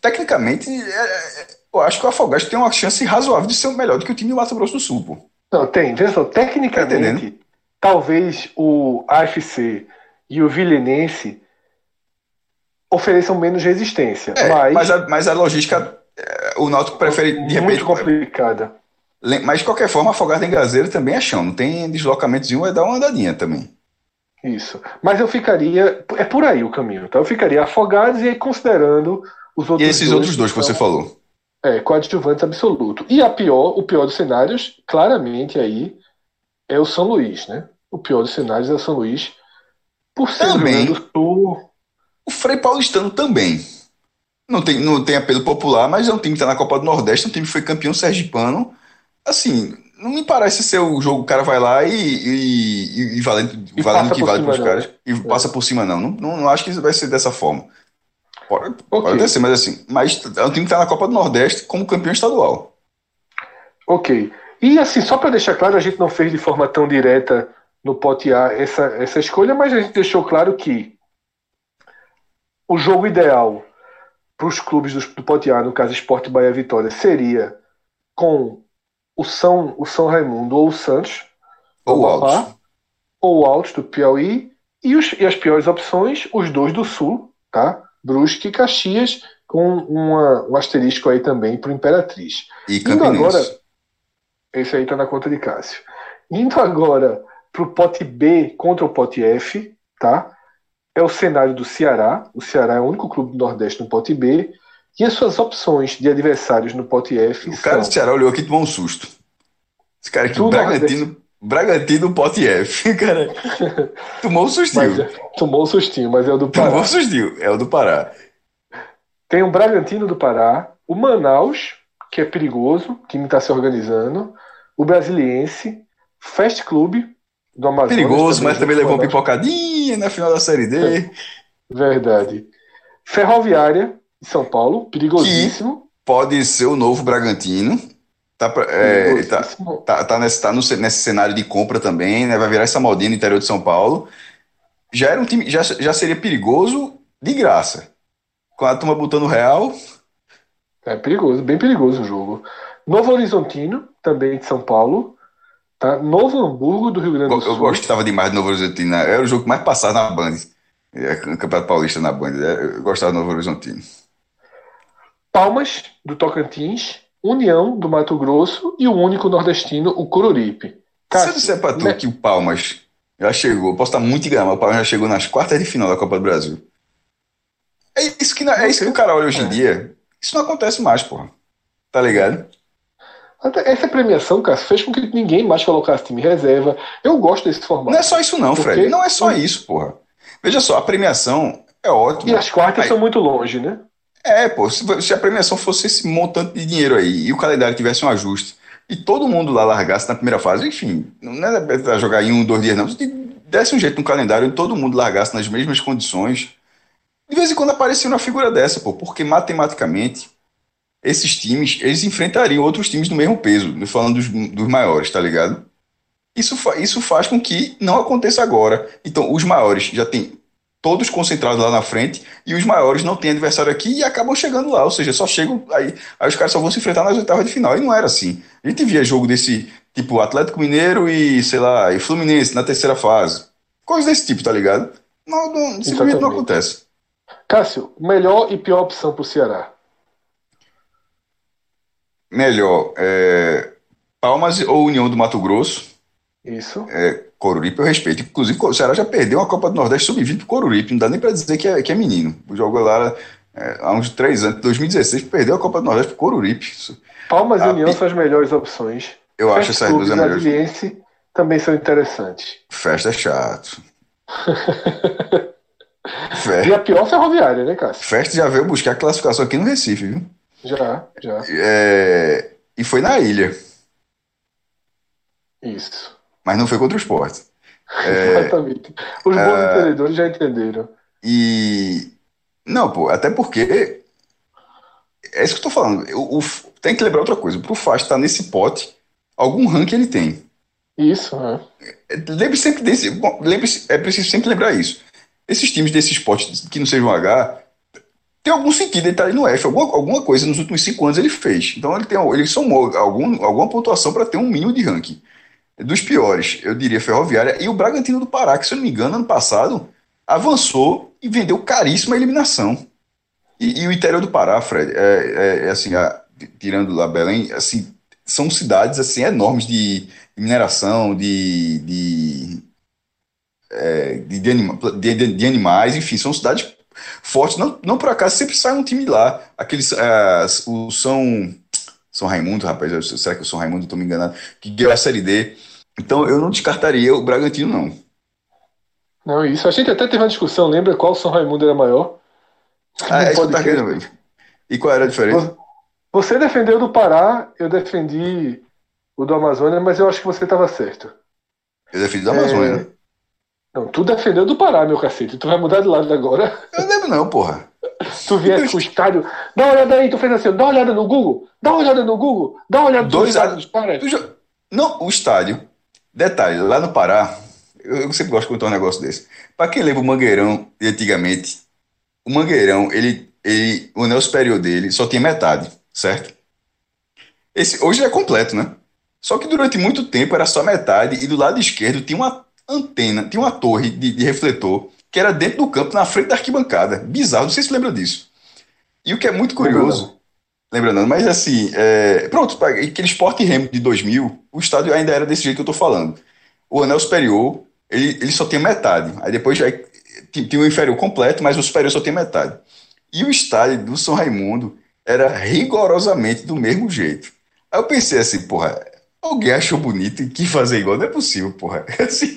[0.00, 3.98] tecnicamente, é, é, eu acho que o Afogados tem uma chance razoável de ser melhor
[3.98, 5.30] do que o time do Mato Grosso do Sul, pô.
[5.52, 5.94] Não, tem.
[5.94, 7.38] Veja só, Tá tecnicamente,
[7.84, 9.86] talvez o AFC
[10.30, 11.42] e o Vilhenense
[12.90, 14.32] ofereçam menos resistência.
[14.34, 18.72] É, mas, mas, a, mas a logística, é, o Náutico prefere, de repente, muito complicada.
[19.42, 21.44] Mas de qualquer forma, Afogado em Gazeira também é chão.
[21.44, 23.70] Não tem deslocamentozinho, vai dar uma andadinha também.
[24.42, 24.80] Isso.
[25.02, 26.04] Mas eu ficaria.
[26.16, 27.18] É por aí o caminho, tá?
[27.18, 29.22] Eu ficaria afogados e aí considerando
[29.56, 31.20] os E outros esses outros dois que você são, falou.
[31.62, 33.06] É, coadjuvantes absoluto.
[33.08, 35.96] E a pior, o pior dos cenários, claramente aí,
[36.68, 37.68] é o São Luís, né?
[37.94, 39.32] O pior dos cenários é São Luís.
[40.16, 40.86] Por ser Também.
[40.86, 41.70] Do Sul.
[42.26, 43.64] O Frei Paulistano também.
[44.50, 46.84] Não tem, não tem apelo popular, mas é um time que está na Copa do
[46.84, 48.74] Nordeste, um time que foi campeão sergipano.
[49.24, 53.20] Assim, não me parece ser o jogo, o cara vai lá e, e, e- e
[53.20, 54.86] valendo, E valendo que por vale cima, para os caras.
[54.88, 54.92] né?
[55.06, 56.00] E passa por cima, não.
[56.00, 56.36] Não, não.
[56.38, 57.64] não acho que vai ser dessa forma.
[58.48, 59.12] Pode, pode Ok.
[59.14, 61.86] até ser, mas assim, mas é um time que está na Copa do Nordeste como
[61.86, 62.76] campeão estadual.
[63.86, 64.32] Ok.
[64.60, 67.48] E assim, só para deixar claro, a gente não fez de forma tão direta
[67.84, 70.96] no pote A essa, essa escolha, mas a gente deixou claro que
[72.66, 73.64] o jogo ideal
[74.36, 77.56] para os clubes do, do pote A, no caso Esporte Bahia Vitória, seria
[78.14, 78.62] com
[79.16, 81.24] o São, o São Raimundo ou o Santos,
[81.84, 82.54] Ou Amapá, altos.
[83.20, 87.32] ou o Altos do Piauí, e, os, e as piores opções, os dois do Sul,
[87.50, 87.82] tá?
[88.02, 92.46] Brusque e Caxias, com uma, um asterisco aí também para o Imperatriz.
[92.68, 93.16] E Indo Campinense.
[93.24, 93.58] agora-
[94.52, 95.80] Esse aí tá na conta de Cássio.
[96.30, 97.24] Indo agora
[97.54, 100.28] pro pote B contra o pote F, tá?
[100.92, 102.28] É o cenário do Ceará.
[102.34, 104.52] O Ceará é o único clube do Nordeste no pote B.
[104.98, 108.28] E as suas opções de adversários no pote F O cara do são Ceará olhou
[108.28, 109.08] aqui e tomou um susto.
[110.02, 112.94] Esse cara aqui, Bragantino, Bragantino Pote F.
[112.98, 113.32] Cara,
[114.20, 114.90] tomou um sustinho.
[114.90, 116.82] mas, é, tomou um sustinho, mas é o do Tomou Pará.
[116.82, 117.36] um sustinho.
[117.40, 118.12] É o do Pará.
[119.28, 121.76] Tem o Bragantino do Pará, o Manaus,
[122.10, 124.34] que é perigoso, o time está se organizando,
[124.76, 125.82] o Brasiliense,
[126.20, 127.13] Fast Club
[127.56, 127.88] do Amazonas.
[127.94, 131.10] Perigoso, mas também junto com levou uma pipocadinha na final da Série D.
[131.70, 132.46] Verdade.
[133.04, 135.88] Ferroviária de São Paulo, perigosíssimo.
[136.04, 137.80] Pode ser o novo Bragantino.
[138.36, 139.42] Tá, é, tá,
[139.86, 142.36] tá, tá nesse, tá no nesse cenário de compra também, né?
[142.36, 144.08] Vai virar essa modinha no interior de São Paulo.
[144.92, 147.94] Já era um time, já, já seria perigoso de graça.
[148.56, 149.72] Com a turma botando real,
[150.84, 152.42] É perigoso, bem perigoso o jogo.
[152.86, 155.13] Novo Horizontino, também de São Paulo.
[155.78, 155.98] Tá?
[155.98, 157.52] Novo Hamburgo do Rio Grande do Sul.
[157.52, 158.90] eu gostava demais do Novo Horizontino.
[158.90, 159.10] né?
[159.10, 160.36] Era o jogo que mais passava na Band.
[160.94, 162.34] É, Campeonato Paulista na Band.
[162.42, 163.82] É, Eu gostava do Novo Horizontino.
[165.32, 167.00] Palmas, do Tocantins.
[167.22, 168.76] União, do Mato Grosso.
[168.78, 170.68] E o único nordestino, o Coruripe.
[170.68, 171.94] Se eu Cássio, disser pra tu né?
[171.94, 172.80] que o Palmas
[173.18, 175.64] já chegou, eu posso estar muito enganado, mas o Palmas já chegou nas quartas de
[175.64, 176.58] final da Copa do Brasil.
[177.96, 179.96] É isso que, é isso que o cara olha hoje em dia.
[180.20, 181.30] Isso não acontece mais, porra.
[181.92, 182.46] Tá ligado?
[183.64, 186.76] Essa premiação, Cássio, fez com que ninguém mais colocasse time reserva.
[187.02, 187.90] Eu gosto desse formato.
[187.90, 188.88] Não é só isso, não, Fred.
[188.88, 189.94] Não é só isso, porra.
[190.42, 192.32] Veja só, a premiação é ótima.
[192.32, 193.78] E as quartas Aí- são muito longe, né?
[194.24, 197.76] É, pô, se, se a premiação fosse esse montante de dinheiro aí e o calendário
[197.76, 198.56] tivesse um ajuste
[198.88, 202.42] e todo mundo lá largasse na primeira fase, enfim, não é pra jogar em um,
[202.42, 202.88] dois dias, não.
[202.88, 203.06] Se
[203.46, 206.54] desse um jeito no calendário e todo mundo largasse nas mesmas condições,
[207.28, 210.30] de vez em quando aparecia uma figura dessa, pô, porque matematicamente
[211.04, 215.64] esses times, eles enfrentariam outros times do mesmo peso, falando dos, dos maiores, tá ligado?
[216.34, 218.88] Isso, fa- isso faz com que não aconteça agora.
[219.04, 220.32] Então, os maiores já têm
[220.82, 224.70] todos concentrados lá na frente e os maiores não têm adversário aqui e acabam chegando
[224.70, 227.46] lá, ou seja, só chegam aí, aí os caras só vão se enfrentar nas oitavas
[227.46, 227.76] de final.
[227.76, 228.42] E não era assim.
[228.62, 232.96] A gente via jogo desse tipo Atlético Mineiro e, sei lá, e Fluminense na terceira
[232.96, 233.44] fase.
[233.84, 234.90] Coisas desse tipo, tá ligado?
[235.26, 236.82] Não, não, simplesmente não acontece.
[237.48, 239.73] Cássio, melhor e pior opção pro Ceará.
[242.34, 243.70] Melhor, é,
[244.20, 245.90] Palmas ou União do Mato Grosso,
[246.44, 246.86] Isso.
[246.90, 248.22] é, Coruripe eu respeito.
[248.22, 251.20] Inclusive, o Ceará já perdeu uma Copa do Nordeste sub-20 pro Coruripe, não dá nem
[251.20, 252.34] pra dizer que é, que é menino.
[252.52, 253.14] Jogou lá
[253.54, 256.72] é, há uns três anos, 2016, perdeu a Copa do Nordeste pro Coruripe.
[257.28, 259.12] Palmas e Ah, União e- são as melhores opções.
[259.38, 260.92] Eu acho Fast essas duas e as melhores.
[261.32, 262.58] Também são interessantes.
[262.70, 263.82] Festa é chato.
[266.06, 268.04] E Fe- a pior ferroviária, né, Cássio?
[268.06, 270.22] Festa já veio buscar a classificação aqui no Recife, viu?
[270.64, 271.44] Já, já.
[271.48, 273.54] É, E foi na ilha,
[275.62, 276.16] Isso.
[276.44, 277.42] mas não foi contra o esporte.
[278.06, 278.94] Exatamente.
[279.24, 280.88] Os bons é, entendedores já entenderam.
[281.22, 282.12] E.
[282.66, 284.02] Não, pô, até porque.
[285.32, 286.06] É isso que eu tô falando.
[286.16, 286.42] O, o-
[286.80, 287.58] tem que lembrar outra coisa.
[287.58, 288.94] Pro Fast estar nesse pote,
[289.36, 290.44] algum ranking ele tem.
[290.96, 291.60] Isso, né?
[292.28, 293.10] Lembre sempre desse.
[293.10, 295.02] Bom, lembre é preciso sempre lembrar isso.
[295.48, 297.63] Esses times desse esporte que não sejam H,
[298.44, 299.64] tem algum sentido ele estar tá ali no F.
[299.64, 301.74] Alguma, alguma coisa nos últimos cinco anos ele fez.
[301.78, 305.20] Então ele, tem, ele somou algum, alguma pontuação para ter um mínimo de ranking.
[305.78, 308.90] Dos piores, eu diria Ferroviária e o Bragantino do Pará, que se eu não me
[308.90, 309.88] engano, ano passado
[310.26, 312.86] avançou e vendeu caríssima eliminação.
[313.58, 316.22] E, e o interior do Pará, Fred, é, é, é assim, a,
[316.58, 317.94] tirando lá Belém, assim,
[318.26, 322.62] são cidades assim enormes de mineração, de, de,
[323.72, 326.73] é, de, de, anima, de, de, animais, enfim, são cidades
[327.22, 327.58] fortes.
[327.58, 329.42] Não, não por acaso sempre sai um time lá.
[329.56, 331.54] Aqueles, uh, o São,
[332.10, 335.20] São Raimundo, rapaz, será que o São Raimundo, estou me enganando, que ganhou a Série
[335.20, 335.56] D.
[335.98, 338.04] Então eu não descartaria o Bragantino, não.
[339.24, 339.66] Não, isso.
[339.66, 342.18] A gente até teve uma discussão, lembra qual São Raimundo era maior?
[343.10, 343.98] Ah, é isso que tá querendo,
[344.70, 345.56] E qual era a diferença?
[346.12, 348.62] Você defendeu do Pará, eu defendi
[349.16, 351.12] o do Amazônia, mas eu acho que você estava certo.
[351.92, 352.88] Eu defendi do Amazônia.
[352.88, 352.93] É...
[353.74, 355.36] Não, tu defendeu do Pará, meu cacete.
[355.36, 356.56] Tu vai mudar de lado agora.
[356.72, 357.68] Eu lembro não, porra.
[358.28, 359.26] Tu viesse com o estádio.
[359.56, 362.04] Dá uma olhada aí, tu fez assim, dá uma olhada no Google, dá uma olhada
[362.04, 364.02] no Google, dá uma olhada Dois no dos caras.
[364.70, 365.60] Não, o estádio.
[366.12, 367.38] Detalhe, lá no Pará,
[367.82, 369.26] eu sempre gosto de contar um negócio desse.
[369.56, 371.58] Pra quem lembra o Mangueirão de antigamente,
[372.24, 376.32] o Mangueirão, ele, ele, o anel superior dele só tinha metade, certo?
[377.54, 378.72] Esse, hoje é completo, né?
[379.20, 383.28] Só que durante muito tempo era só metade e do lado esquerdo tinha uma antena,
[383.28, 386.98] tinha uma torre de, de refletor que era dentro do campo, na frente da arquibancada.
[386.98, 388.30] Bizarro, não sei se lembra disso.
[389.04, 390.18] E o que é muito curioso,
[390.72, 395.42] lembrando, mas assim, é, pronto, aquele Sport Remo de 2000, o estádio ainda era desse
[395.42, 396.18] jeito que eu estou falando.
[396.68, 399.12] O anel superior, ele, ele só tinha metade.
[399.22, 399.66] Aí depois já
[400.32, 402.58] tinha o inferior completo, mas o superior só tinha metade.
[403.12, 407.32] E o estádio do São Raimundo era rigorosamente do mesmo jeito.
[407.70, 408.84] Aí eu pensei assim, porra,
[409.24, 410.98] Alguém achou bonito e quis fazer igual?
[410.98, 411.86] Não é possível, porra.
[411.98, 412.34] Assim,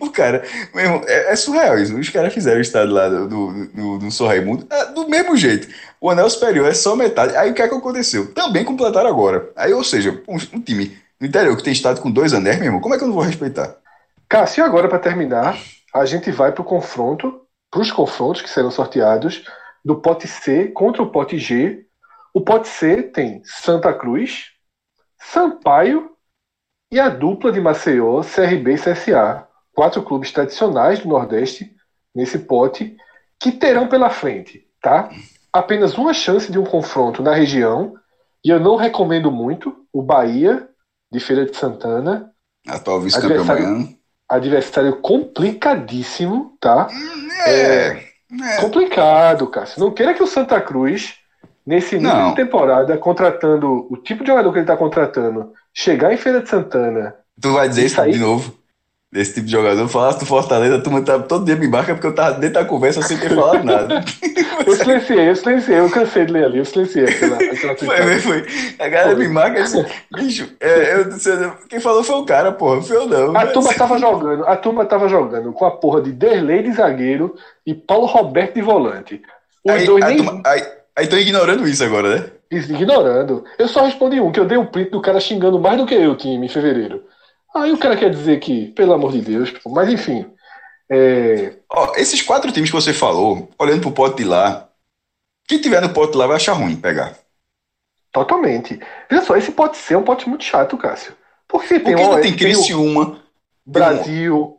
[0.00, 0.42] o cara,
[0.74, 1.96] é, é, surreal isso.
[1.96, 5.36] Os caras fizeram o estado lá do, do, do, do São Raimundo é, do mesmo
[5.36, 5.68] jeito.
[6.00, 7.36] O anel superior é só metade.
[7.36, 8.34] Aí o que é que aconteceu?
[8.34, 9.48] Também completaram agora.
[9.54, 12.66] Aí, ou seja, um, um time no interior que tem estado com dois anéis, meu
[12.66, 13.76] irmão, como é que eu não vou respeitar?
[14.28, 15.56] Cássio, agora para terminar,
[15.94, 19.44] a gente vai para o confronto, para os confrontos que serão sorteados
[19.84, 21.86] do pote C contra o pote G.
[22.34, 24.46] O pote C tem Santa Cruz,
[25.22, 26.15] Sampaio
[26.90, 31.74] e a dupla de Maceió, CRB e CSA, quatro clubes tradicionais do Nordeste
[32.14, 32.96] nesse pote,
[33.38, 35.10] que terão pela frente, tá?
[35.52, 37.94] Apenas uma chance de um confronto na região,
[38.44, 40.68] e eu não recomendo muito o Bahia,
[41.10, 42.30] de Feira de Santana.
[42.66, 43.88] Atual vice-campeão baiano.
[44.28, 46.88] Adversário complicadíssimo, tá?
[47.46, 48.08] É, é,
[48.42, 48.60] é.
[48.60, 49.80] complicado, Cássio.
[49.80, 51.14] Não queira que o Santa Cruz,
[51.64, 56.16] nesse início de temporada, contratando o tipo de jogador que ele está contratando chegar em
[56.16, 57.14] Feira de Santana.
[57.40, 58.12] Tu vai dizer isso sair...
[58.12, 58.56] de novo?
[59.12, 62.14] Desse tipo de jogador, falasse do Fortaleza, tu tá todo dia me embarca porque eu
[62.14, 64.04] tava dentro da conversa sem ter falado nada.
[64.66, 68.46] eu silenciei, eu silenciei, eu cansei de ler ali, eu silenciei aquela, aquela Foi, foi.
[68.78, 72.96] A galera me marca assim, bicho, é, eu, quem falou foi o cara, porra, foi
[72.96, 73.30] eu não.
[73.30, 73.52] A mas...
[73.52, 77.74] turma tava jogando, a turma tava jogando com a porra de Derlei de zagueiro e
[77.74, 79.22] Paulo Roberto de volante.
[79.64, 80.16] Os aí, dois nem...
[80.16, 80.62] Turma, aí,
[80.96, 82.30] aí tô ignorando isso agora, né?
[82.50, 83.44] Ignorando.
[83.58, 85.94] Eu só respondi um, que eu dei um print do cara xingando mais do que
[85.94, 87.04] eu, time, em fevereiro.
[87.54, 90.30] Aí o cara quer dizer que, pelo amor de Deus, mas enfim.
[90.90, 91.54] É...
[91.72, 94.68] Oh, esses quatro times que você falou, olhando pro pote de lá,
[95.48, 97.16] quem tiver no pote de lá vai achar ruim pegar.
[98.12, 98.80] Totalmente.
[99.10, 101.12] Veja só, esse pode ser um pote muito chato, Cássio.
[101.48, 103.20] Porque tem, Porque tem Criciúma,
[103.64, 104.58] Brasil,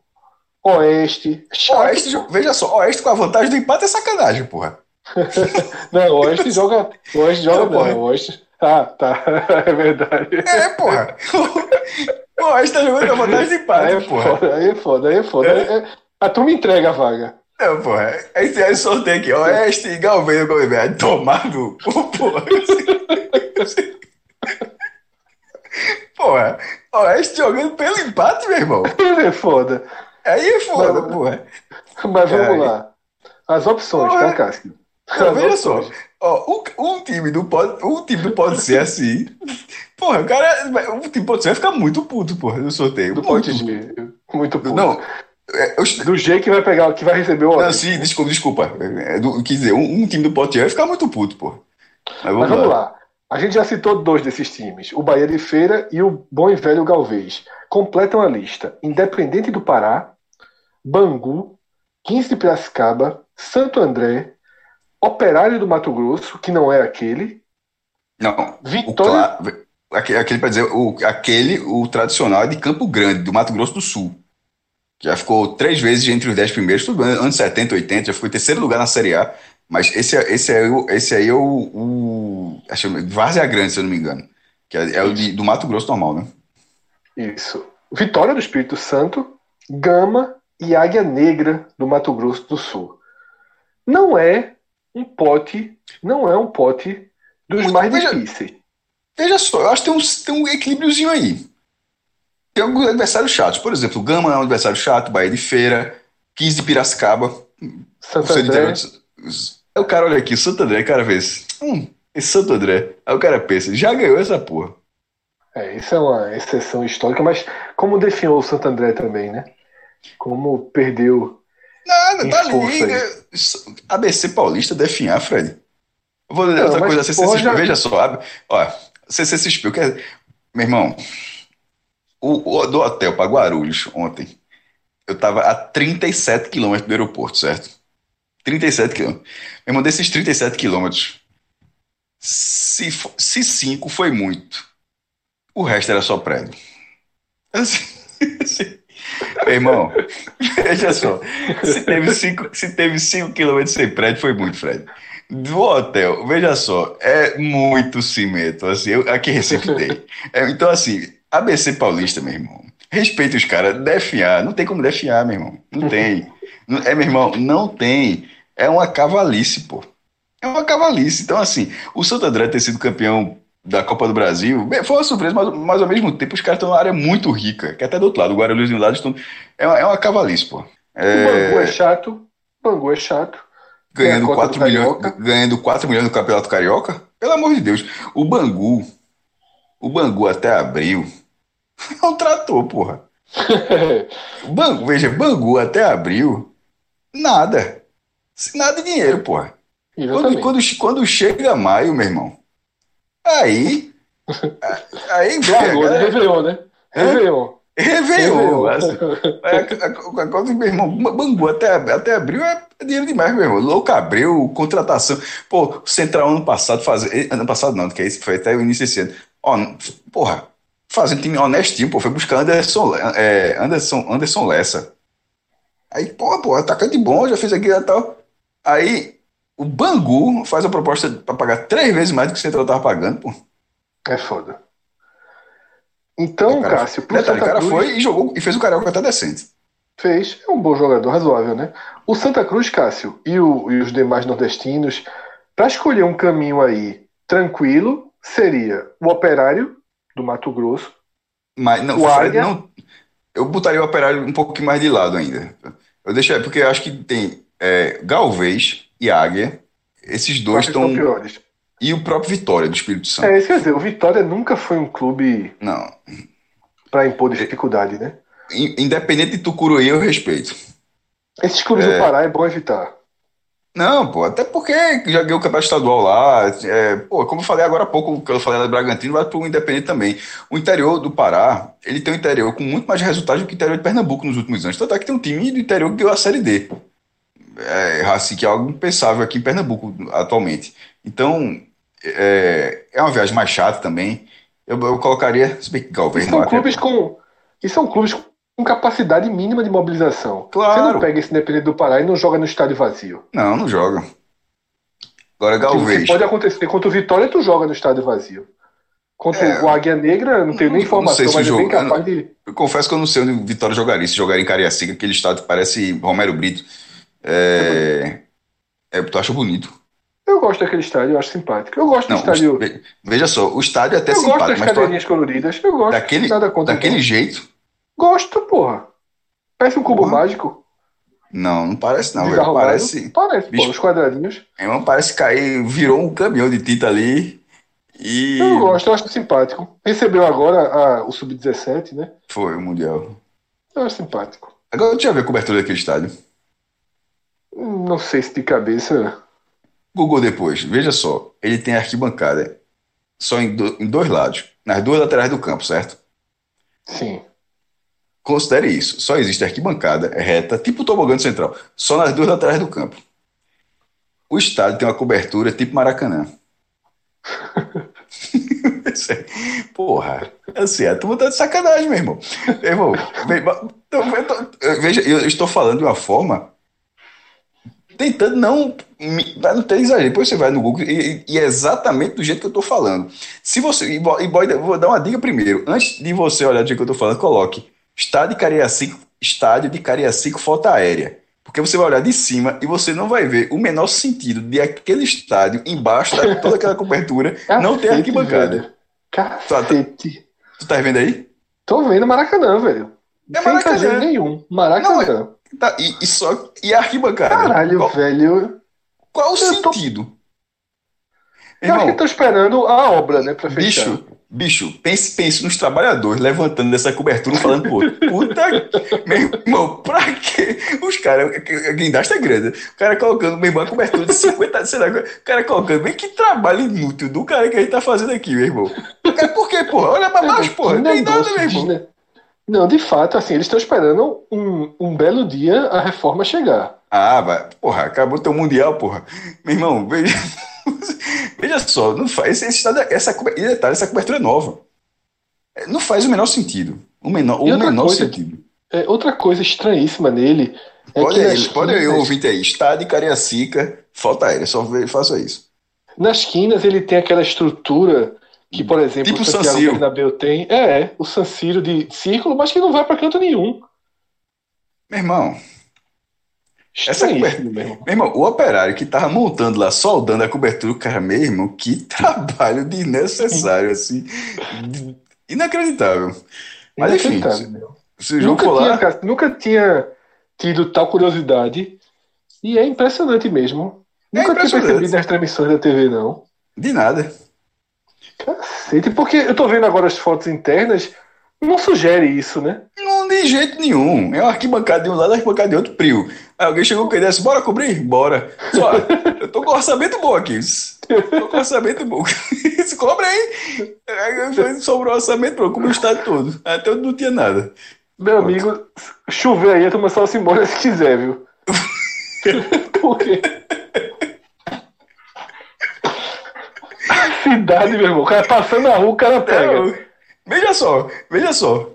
[0.64, 1.46] Oeste.
[1.54, 4.80] Chato, Oeste, veja só, Oeste com a vantagem do empate é sacanagem, porra.
[5.92, 6.90] não, o Oeste joga.
[7.16, 8.00] Oeste joga não, não.
[8.04, 8.44] Oeste.
[8.60, 9.24] Ah, tá.
[9.66, 10.44] É verdade.
[10.46, 11.16] É, porra.
[12.40, 14.38] O Oeste tá jogando a vantagem de empate, aí é porra.
[14.38, 15.50] Foda, aí é foda, aí é foda.
[15.50, 15.88] É.
[16.20, 17.36] A turma entrega a vaga.
[17.60, 18.16] Não, porra.
[18.36, 20.98] Aí você sorteio aqui, Oeste e Galvez, Galvez.
[20.98, 21.78] Tomado.
[21.84, 22.44] Porra.
[26.16, 26.60] porra.
[26.94, 28.84] Oeste jogando pelo empate, meu irmão.
[28.86, 29.84] Aí é foda.
[30.24, 31.44] Aí é foda, mas, porra.
[32.04, 32.92] Mas vamos lá.
[33.48, 34.28] As opções, porra.
[34.28, 34.74] tá, Cássio?
[35.20, 35.82] Não, veja só.
[36.20, 39.28] Ó, um, um, time não pode, um time não pode ser assim.
[39.96, 40.92] Porra, o cara.
[40.94, 43.16] Um time pode ser, vai ficar muito puto, porra, no sorteio.
[43.16, 43.52] Do muito,
[44.34, 44.76] muito puto.
[44.76, 45.00] Não.
[45.54, 47.58] É, eu, do jeito que vai pegar, que vai receber o.
[47.58, 48.78] Não, sim, desculpa, desculpa.
[48.82, 51.60] É, do, quer dizer, um, um, time do Potier vai ficar muito puto, porra.
[52.24, 52.80] Mas vamos, Mas vamos lá.
[52.80, 52.96] lá.
[53.30, 56.56] A gente já citou dois desses times, o Bahia de Feira e o bom e
[56.56, 57.46] velho Galvez.
[57.70, 60.14] Completam a lista Independente do Pará,
[60.84, 61.60] Bangu,
[62.06, 64.34] 15 de Piracicaba, Santo André,
[65.02, 67.42] Operário do Mato Grosso, que não é aquele.
[68.20, 68.58] Não.
[68.64, 69.66] Vitória.
[69.92, 73.76] Aquele, aquele para dizer, o, aquele, o tradicional é de Campo Grande, do Mato Grosso
[73.76, 74.20] do Sul.
[75.02, 78.28] Já ficou três vezes entre os dez primeiros, tudo bem, anos 70, 80, já ficou
[78.28, 79.34] em terceiro lugar na Série A.
[79.70, 83.90] Mas esse, esse, é, esse aí é o, o acho, Várzea Grande, se eu não
[83.90, 84.28] me engano.
[84.68, 86.28] Que é, é o de, do Mato Grosso normal, né?
[87.16, 87.66] Isso.
[87.92, 89.38] Vitória do Espírito Santo,
[89.70, 93.00] Gama e Águia Negra do Mato Grosso do Sul.
[93.86, 94.57] Não é
[94.98, 97.10] um pote, não é um pote
[97.48, 98.54] dos Mas, mais veja, difíceis.
[99.18, 101.46] Veja só, eu acho que tem um, tem um equilíbriozinho aí.
[102.54, 103.60] Tem alguns adversários chatos.
[103.60, 105.96] Por exemplo, o Gama é um adversário chato, Bahia de Feira,
[106.36, 107.30] 15 de Piracicaba.
[108.00, 108.74] Santo André.
[109.76, 111.20] Aí o cara olha aqui, Santo André, cara vê
[111.62, 112.96] hum, esse Santo André.
[113.06, 114.74] Aí o cara pensa, já ganhou essa porra.
[115.56, 117.46] É, isso é uma exceção histórica, mas
[117.76, 119.44] como definiu o Santo André também, né?
[120.18, 121.37] Como perdeu.
[121.88, 122.44] Nada, tá.
[122.44, 123.00] Né?
[123.88, 125.58] ABC Paulista definhar, Fred.
[126.30, 127.54] Eu vou dizer outra coisa, CCXP, já...
[127.54, 128.72] veja só, ó,
[129.08, 130.04] CCXP, que é,
[130.54, 130.96] meu irmão,
[132.20, 134.38] o, o do hotel para Guarulhos ontem,
[135.08, 137.70] eu tava a 37 quilômetros do aeroporto, certo?
[138.44, 139.28] 37 quilômetros.
[139.66, 141.22] Meu irmão, desses 37 quilômetros,
[142.20, 144.68] se, se cinco foi muito,
[145.56, 146.60] o resto era só prédio.
[147.54, 147.86] Assim,
[148.44, 148.80] assim,
[149.48, 149.94] meu irmão,
[150.56, 151.20] veja só,
[151.64, 154.86] se teve 5 se teve cinco quilômetros sem prédio, foi muito, Fred.
[155.30, 160.04] Do hotel, veja só, é muito cimento, assim, eu, aqui Recife tem.
[160.34, 165.26] É, então, assim, ABC Paulista, meu irmão, respeita os caras, defiar, não tem como defiar,
[165.26, 166.32] meu irmão, não tem.
[166.86, 168.28] É, meu irmão, não tem.
[168.56, 169.84] É uma cavalice, pô.
[170.42, 171.24] É uma cavalice.
[171.24, 173.38] Então, assim, o Santo André ter sido campeão
[173.68, 176.70] da Copa do Brasil foi uma surpresa, mas, mas ao mesmo tempo os caras estão
[176.70, 178.96] numa área muito rica, que é até do outro lado, o Guarulhos e o lado
[178.96, 179.14] estão.
[179.58, 180.64] É uma, é uma cavalice, pô.
[180.96, 181.26] É...
[181.26, 182.12] O Bangu é chato,
[182.64, 183.38] o Bangu é chato.
[183.94, 187.02] Ganhando 4, milhões, ganhando 4 milhões no Campeonato Carioca?
[187.20, 187.84] Pelo amor de Deus.
[188.14, 188.86] O Bangu,
[189.80, 191.06] o Bangu até abril,
[192.02, 193.02] é um trator, porra.
[194.48, 196.56] Bangu, veja, Bangu até abril,
[197.14, 197.84] nada.
[198.56, 199.54] Nada de dinheiro, porra.
[199.96, 202.38] Quando, quando, quando, chega maio, meu irmão,
[203.28, 203.94] aí.
[205.12, 205.40] Aí.
[205.50, 205.98] Largou, né?
[206.00, 206.60] Réveillon, né?
[206.94, 207.58] Réveillon.
[207.78, 208.68] Réveillon.
[208.68, 208.98] Assim,
[210.32, 213.60] quando, meu irmão, Bangu até, até abril é dinheiro demais, meu irmão.
[213.60, 215.20] Louco abriu, contratação.
[215.48, 217.28] Pô, Central ano passado, fazer.
[217.32, 219.14] Ano passado não, que é isso foi até o início desse ano.
[219.44, 219.58] Ó,
[220.12, 220.48] porra,
[220.90, 224.94] fazendo time honestinho, pô, foi buscar Anderson, é, Anderson, Anderson Lessa.
[225.92, 228.18] Aí, porra, pô, atacante bom, já fez aqui e tal.
[228.64, 229.17] Aí
[229.58, 232.80] o Bangu faz a proposta para pagar três vezes mais do que o Central tava
[232.80, 233.34] pagando, pô.
[234.08, 234.62] É foda.
[236.18, 238.90] Então, cara, Cássio, pro detalhe, o cara Cruz, foi e jogou e fez o Carioca
[238.90, 239.50] até decente.
[240.00, 241.74] Fez, é um bom jogador, razoável, né?
[242.06, 245.04] O Santa Cruz, Cássio, e, o, e os demais nordestinos,
[245.56, 249.78] para escolher um caminho aí tranquilo, seria o Operário
[250.16, 250.94] do Mato Grosso.
[251.58, 252.70] Mas não, o Fred, não
[253.38, 255.56] eu botaria o Operário um pouquinho mais de lado ainda.
[256.04, 259.60] Eu deixaria, porque eu acho que tem é, Galvez e Águia,
[260.04, 260.94] esses dois estão.
[260.94, 261.40] piores.
[261.80, 263.28] E o próprio Vitória, do Espírito Santo.
[263.28, 265.54] É, isso quer dizer, o Vitória nunca foi um clube.
[265.62, 265.88] Não.
[266.90, 268.18] Para impor dificuldade, né?
[268.52, 270.56] Independente de Tucuruí, eu respeito.
[271.44, 271.94] Esses clubes é...
[271.94, 272.98] do Pará é bom evitar.
[273.78, 274.74] Não, pô, até porque
[275.06, 276.52] já ganhou o campeonato estadual lá.
[276.64, 279.46] É, pô, como eu falei agora há pouco, que eu falei da Bragantino, vai pro
[279.46, 280.18] Independente também.
[280.50, 283.56] O interior do Pará, ele tem um interior com muito mais resultados do que o
[283.56, 284.78] interior de Pernambuco nos últimos anos.
[284.78, 286.72] Tanto é que tem um time do interior que ganhou a Série D.
[287.58, 290.76] É, assim, que é algo impensável aqui em Pernambuco atualmente.
[291.04, 291.60] Então,
[292.04, 294.28] é, é uma viagem mais chata também.
[294.66, 297.18] Eu, eu colocaria, se bem que Galvez são clubes com
[297.64, 300.48] E são clubes com capacidade mínima de mobilização.
[300.52, 300.74] Claro.
[300.74, 303.24] Você não pega esse Independente do Pará e não joga no estádio vazio.
[303.34, 304.04] Não, não joga.
[305.40, 306.02] Agora Galvez.
[306.02, 306.68] Tipo, pode acontecer.
[306.68, 308.48] Contra o Vitória, tu joga no estádio vazio.
[309.16, 311.72] Contra é, o Águia Negra, não tenho nem informação, não se mas jogo, é bem
[311.72, 312.28] capaz eu, de.
[312.46, 314.08] Eu confesso que eu não sei onde o Vitória jogaria.
[314.08, 316.64] Se jogar em Cariacica, aquele estádio parece Romero Brito.
[317.30, 318.22] É,
[318.90, 319.74] é, tu acha bonito?
[320.26, 321.78] Eu gosto daquele estádio, eu acho simpático.
[321.78, 322.60] Eu gosto não, do estádio.
[323.04, 324.44] Veja só, o estádio é até eu simpático.
[324.44, 325.08] Eu gosto das cadeirinhas tu...
[325.08, 325.62] coloridas.
[325.64, 325.92] Eu gosto.
[325.92, 327.48] Daquele, nada contra daquele jeito.
[327.98, 328.88] Gosto, porra.
[329.58, 330.12] Parece um cubo porra.
[330.12, 330.64] mágico.
[331.32, 332.54] Não, não parece não, velho.
[332.54, 333.10] Parece.
[333.10, 334.42] Parece, bicho, pô, os quadradinhos.
[334.58, 337.42] Irmão, parece cair, virou um caminhão de tinta ali.
[338.00, 338.40] E...
[338.40, 339.78] Eu gosto, eu acho simpático.
[339.86, 342.12] Recebeu agora a, o Sub-17, né?
[342.30, 343.18] Foi, o Mundial.
[343.76, 344.56] Eu acho simpático.
[344.72, 346.12] Agora deixa eu ver a cobertura daquele estádio.
[347.58, 349.18] Não sei se de cabeça.
[349.96, 351.34] Google depois, veja só.
[351.42, 352.62] Ele tem arquibancada
[353.20, 355.98] só em, do, em dois lados, nas duas laterais do campo, certo?
[356.86, 357.20] Sim.
[358.22, 359.02] Considere isso.
[359.02, 362.96] Só existe arquibancada reta, tipo o tobogã central, só nas duas laterais do campo.
[364.30, 366.28] O estádio tem uma cobertura tipo Maracanã.
[369.74, 372.20] Porra, assim, a turma tá de sacanagem, meu irmão.
[372.62, 374.04] Meu irmão, então,
[374.80, 376.56] veja, eu estou falando de uma forma
[377.98, 378.76] tentando não.
[379.42, 380.10] Não ter exagero.
[380.10, 383.12] Depois você vai no Google e, e, é exatamente do jeito que eu estou falando.
[383.44, 383.94] Se você.
[383.94, 385.64] E, boy, vou dar uma dica primeiro.
[385.68, 389.70] Antes de você olhar do jeito que eu estou falando, coloque estádio de Cariacico, estádio
[389.70, 391.20] de Cariacico foto aérea.
[391.44, 394.60] Porque você vai olhar de cima e você não vai ver o menor sentido de
[394.60, 398.74] aquele estádio embaixo da toda aquela cobertura Cacete, não ter arquibancada.
[399.10, 399.96] Cacete.
[399.98, 401.28] Tu, tu tá vendo aí?
[401.66, 402.92] Tô vendo Maracanã, velho.
[403.34, 404.00] É Sem Maracanã.
[404.00, 404.44] nenhum.
[404.50, 405.06] Maracanã.
[405.06, 407.36] Não, Tá, e, e, só, e a arquibancada?
[407.36, 408.62] Caralho, qual, velho.
[409.12, 410.06] Qual o sentido?
[410.06, 410.18] Tô...
[411.60, 413.90] Eu Irmão, acho que tô esperando a obra, né, pra fechar.
[413.90, 418.44] Bicho, bicho, pense, pense nos trabalhadores levantando dessa cobertura falando, pô, puta,
[419.08, 420.60] meu irmão, pra quê?
[420.84, 424.66] Os caras, a guindaste é grande, o cara colocando, meu irmão, a cobertura de 50,
[424.68, 427.82] sei lá, o cara colocando, bem que trabalho inútil do cara que a gente tá
[427.82, 428.72] fazendo aqui, meu irmão.
[429.34, 429.90] Por quê, porra?
[429.90, 431.88] Olha pra baixo, porra, não tem nada, meu irmão.
[432.48, 436.80] Não, de fato, assim, eles estão esperando um, um belo dia a reforma chegar.
[436.90, 437.50] Ah, vai.
[437.60, 439.06] Porra, acabou teu mundial, porra.
[439.44, 440.16] Meu irmão, veja,
[441.38, 444.60] veja só, não faz esse, essa, e detalhe, essa cobertura é nova.
[445.56, 446.80] É, não faz o menor sentido.
[447.02, 448.38] O menor, o menor coisa, sentido.
[448.72, 450.58] É, outra coisa estranhíssima nele.
[450.96, 452.40] É pode aí, pode aí, ouvinte aí.
[452.40, 455.48] Estado de Cariacica, falta aérea, só faça isso.
[455.98, 458.16] Nas quinas ele tem aquela estrutura
[458.52, 460.48] que, por exemplo, tipo o Santiago Bernabéu tem.
[460.50, 463.62] É, é, o San Siro de círculo, mas que não vai para canto nenhum.
[464.90, 465.38] Meu irmão.
[466.88, 467.84] Essa cobertura, meu irmão.
[467.86, 471.50] meu irmão, o operário que tava montando lá, soldando a cobertura, o cara, meu irmão,
[471.50, 474.06] que trabalho desnecessário, assim.
[475.28, 476.16] Inacreditável.
[476.78, 477.22] Mas enfim,
[478.00, 479.88] se nunca, tinha, cara, nunca tinha
[480.38, 481.78] tido tal curiosidade.
[482.44, 483.84] E é impressionante mesmo.
[484.14, 484.50] É nunca impressionante.
[484.50, 486.24] tinha percebido nas transmissões da TV, não.
[486.56, 487.12] De nada.
[488.18, 490.92] Cacete, porque eu tô vendo agora as fotos internas,
[491.40, 492.62] não sugere isso, né?
[492.78, 494.14] Não, de jeito nenhum.
[494.14, 496.10] É uma arquibancada de um lado, arquibancada de outro, prio.
[496.38, 497.80] Aí alguém chegou com a ideia bora cobrir?
[497.82, 498.32] Bora.
[498.54, 498.72] Só,
[499.22, 500.40] eu tô com orçamento bom aqui.
[500.88, 502.04] Tô com orçamento bom.
[502.66, 503.76] Se cobra aí.
[503.88, 506.42] aí sobrou orçamento, pronto, cobriu o estado todo.
[506.44, 507.54] Até eu não tinha nada.
[508.00, 508.68] Meu amigo,
[509.10, 511.26] chover aí, a turma só se embora se quiser, viu?
[512.82, 513.22] Por quê?
[517.30, 518.02] Cidade, meu irmão.
[518.02, 519.88] O cara passando na rua, o cara pega.
[520.26, 521.70] veja só, veja só.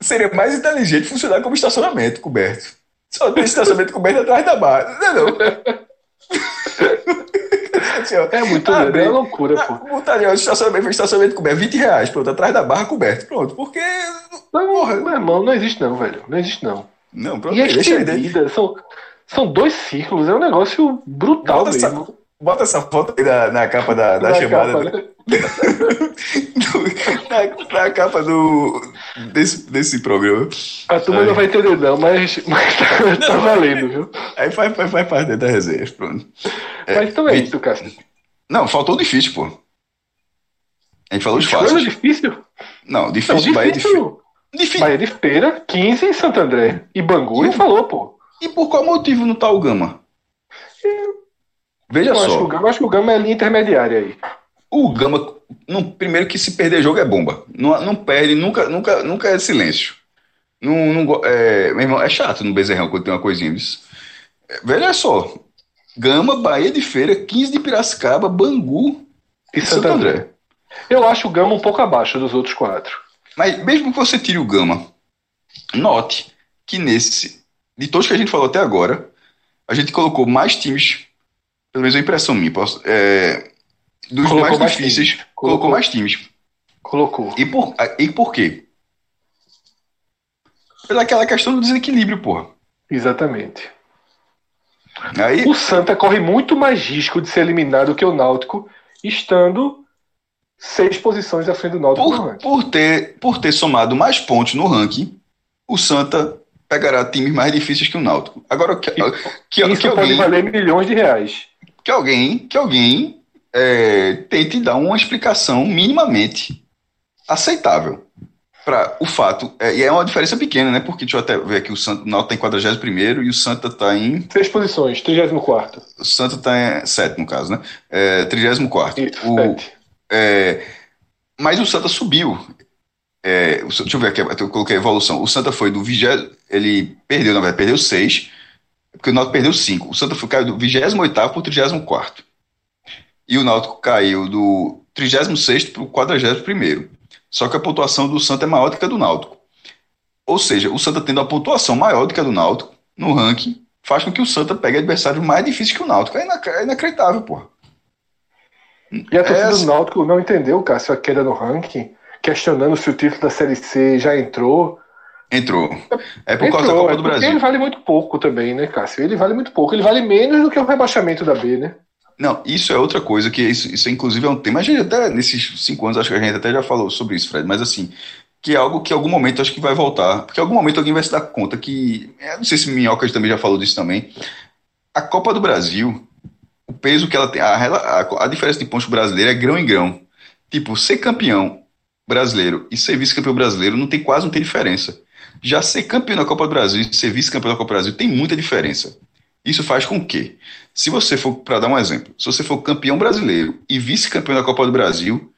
[0.00, 2.74] Seria mais inteligente funcionar como estacionamento coberto.
[3.10, 4.98] Só tem estacionamento coberto atrás da barra.
[5.00, 5.36] Não, não.
[8.06, 9.74] assim, é muito ah, é loucura, pô.
[9.74, 13.26] Botaria o estacionamento, estacionamento coberto, 20 reais, pronto, atrás da barra coberto.
[13.26, 13.80] Pronto, porque.
[14.52, 14.96] Não, porra.
[14.96, 16.22] Meu irmão, não existe não, velho.
[16.28, 16.86] Não existe não.
[17.12, 18.76] Não, pronto, e a estendida, são,
[19.26, 22.02] são dois círculos, é um negócio brutal Bota mesmo.
[22.02, 24.72] Essa, Bota essa foto aí na, na capa da, da na chamada.
[24.72, 25.04] Capa, né?
[27.30, 28.80] na, na, capa do,
[29.32, 30.48] desse, desse programa.
[30.88, 31.26] A turma aí.
[31.26, 34.10] não vai entender, não, mas, mas tá, não, tá valendo, viu?
[34.36, 36.26] Aí faz, faz, faz parte da resenha, pronto.
[36.86, 37.90] É, mas então é isso, Cássio.
[38.50, 39.46] Não, faltou o difícil, pô.
[41.10, 41.82] A gente falou os fáceis.
[41.82, 42.36] difícil?
[42.84, 44.20] Não, difícil, não, Bahia difícil.
[44.54, 44.80] difícil.
[44.80, 46.84] Bahia de Feira, 15 em Santo André.
[46.94, 48.18] E Bangu, e falou, pô.
[48.42, 50.00] E por qual motivo não tá o Gama?
[51.90, 52.24] Veja eu só.
[52.24, 54.16] Acho o Gama, acho que o Gama é a linha intermediária aí.
[54.70, 55.34] O Gama,
[55.68, 57.44] no, primeiro que se perder jogo é bomba.
[57.56, 59.94] Não, não perde, nunca, nunca, nunca é silêncio.
[60.60, 63.80] Não, não, é, meu irmão, é chato no Bezerrão quando tem uma coisinha disso.
[64.64, 65.34] Veja só.
[65.96, 69.06] Gama, Bahia de Feira, 15 de Piracicaba, Bangu
[69.54, 70.10] e, Santo André.
[70.10, 70.28] André.
[70.90, 72.98] Eu acho o Gama um pouco abaixo dos outros quatro.
[73.36, 74.86] Mas mesmo que você tire o Gama,
[75.74, 76.32] note
[76.66, 77.42] que nesse,
[77.78, 79.10] de todos que a gente falou até agora,
[79.68, 81.06] a gente colocou mais times
[81.76, 83.50] pelo menos a impressão minha, posso, é,
[84.10, 86.30] dos colocou mais difíceis, mais colocou, colocou, mais times.
[86.82, 87.34] Colocou.
[87.36, 88.64] E por, e por quê?
[90.88, 92.46] Pelaquela questão do desequilíbrio, porra.
[92.90, 93.68] Exatamente.
[95.18, 98.70] Aí, o Santa corre muito mais risco de ser eliminado que o Náutico,
[99.04, 99.84] estando
[100.56, 102.42] seis posições à frente do Náutico por, no ranking.
[102.42, 105.20] Por ter, por ter somado mais pontos no ranking,
[105.68, 108.42] o Santa pegará times mais difíceis que o Náutico.
[108.48, 108.92] Agora, que,
[109.50, 111.54] que, isso que pode valer milhões de reais
[111.86, 113.20] que alguém, que alguém
[113.52, 116.60] é, tente dar uma explicação minimamente
[117.28, 118.04] aceitável
[118.64, 119.52] para o fato.
[119.56, 120.80] É, e é uma diferença pequena, né?
[120.80, 123.68] Porque deixa eu até ver aqui: o Santa Náutico está em 41 e o Santa
[123.68, 124.26] está em.
[124.32, 125.80] Seis posições, 34.
[125.96, 127.60] O Santa está em 7, no caso, né?
[127.88, 129.04] É, 34.
[129.24, 129.56] o,
[130.10, 130.66] é,
[131.40, 132.36] mas o Santa subiu.
[133.22, 135.22] É, deixa eu ver aqui, eu coloquei a evolução.
[135.22, 136.32] O Santa foi do 20.
[136.50, 138.30] Ele perdeu, na verdade, perdeu 6
[138.96, 139.90] porque o Náutico perdeu 5.
[139.90, 142.24] O Santa foi, caiu do 28 para o 34.
[143.28, 146.88] E o Náutico caiu do 36 para o 41.
[147.30, 149.36] Só que a pontuação do Santa é maior do que a do Náutico.
[150.24, 153.64] Ou seja, o Santa tendo a pontuação maior do que a do Náutico no ranking,
[153.82, 156.18] faz com que o Santa pegue adversário mais difícil que o Náutico.
[156.18, 157.46] É, inac é inacreditável, porra.
[158.90, 162.88] E a torcida é, do Náutico não entendeu, Cássio, a queda no ranking, questionando se
[162.88, 164.80] o título da Série C já entrou.
[165.30, 165.76] Entrou.
[166.24, 167.28] É por causa da Copa é do Brasil.
[167.28, 169.04] Ele vale muito pouco também, né, Cássio?
[169.04, 169.74] Ele vale muito pouco.
[169.74, 171.74] Ele vale menos do que o rebaixamento da B, né?
[172.18, 174.60] Não, isso é outra coisa que isso, isso inclusive é um tema.
[174.60, 177.28] A gente até nesses cinco anos acho que a gente até já falou sobre isso,
[177.28, 177.46] Fred.
[177.46, 177.92] Mas assim,
[178.40, 180.22] que é algo que em algum momento acho que vai voltar.
[180.22, 182.14] Porque em algum momento alguém vai se dar conta que.
[182.36, 184.12] não sei se Minhoca também já falou disso também.
[184.94, 186.06] A Copa do Brasil,
[186.66, 189.66] o peso que ela tem, a, a, a diferença de pontos brasileiro é grão em
[189.66, 190.00] grão.
[190.48, 191.62] Tipo, ser campeão
[192.08, 194.98] brasileiro e ser vice-campeão brasileiro não tem quase não tem diferença.
[195.42, 198.08] Já ser campeão da Copa do Brasil e ser vice-campeão da Copa do Brasil tem
[198.08, 198.96] muita diferença.
[199.44, 200.36] Isso faz com que,
[200.74, 204.42] se você for, para dar um exemplo, se você for campeão brasileiro e vice-campeão da
[204.42, 205.32] Copa do Brasil,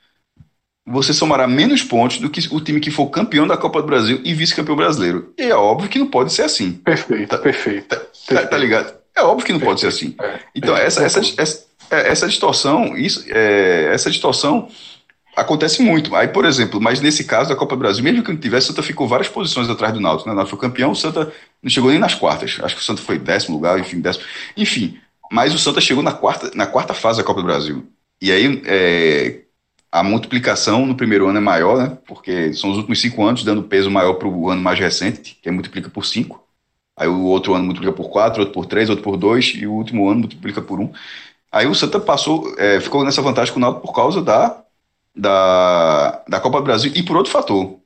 [0.87, 4.21] você somará menos pontos do que o time que for campeão da Copa do Brasil
[4.25, 5.35] e vice-campeão brasileiro.
[5.37, 6.73] E é óbvio que não pode ser assim.
[6.73, 7.89] Perfeito, tá, perfeito.
[7.89, 8.95] Tá, tá, tá ligado?
[9.15, 9.81] É óbvio que não perfeito.
[9.81, 10.15] pode ser assim.
[10.19, 14.69] É, então, é, essa, essa, essa, é, essa, distorção, isso, é, essa distorção
[15.41, 16.15] acontece muito.
[16.15, 18.69] Aí, por exemplo, mas nesse caso da Copa do Brasil, mesmo que não tivesse, o
[18.69, 20.29] Santa ficou várias posições atrás do Náutico.
[20.29, 20.33] Né?
[20.33, 21.33] O Náutico foi campeão, o Santa
[21.63, 22.59] não chegou nem nas quartas.
[22.63, 24.25] Acho que o Santa foi décimo lugar, enfim, décimo.
[24.57, 24.99] Enfim,
[25.31, 27.87] mas o Santa chegou na quarta, na quarta fase da Copa do Brasil.
[28.21, 29.41] E aí, é,
[29.91, 31.99] a multiplicação no primeiro ano é maior, né?
[32.07, 35.51] Porque são os últimos cinco anos, dando peso maior para o ano mais recente, que
[35.51, 36.45] multiplica por cinco.
[36.97, 39.73] Aí o outro ano multiplica por quatro, outro por três, outro por dois, e o
[39.73, 40.93] último ano multiplica por um.
[41.51, 44.63] Aí o Santa passou, é, ficou nessa vantagem com o Náutico por causa da,
[45.19, 47.79] da, da Copa do Brasil e por outro fator.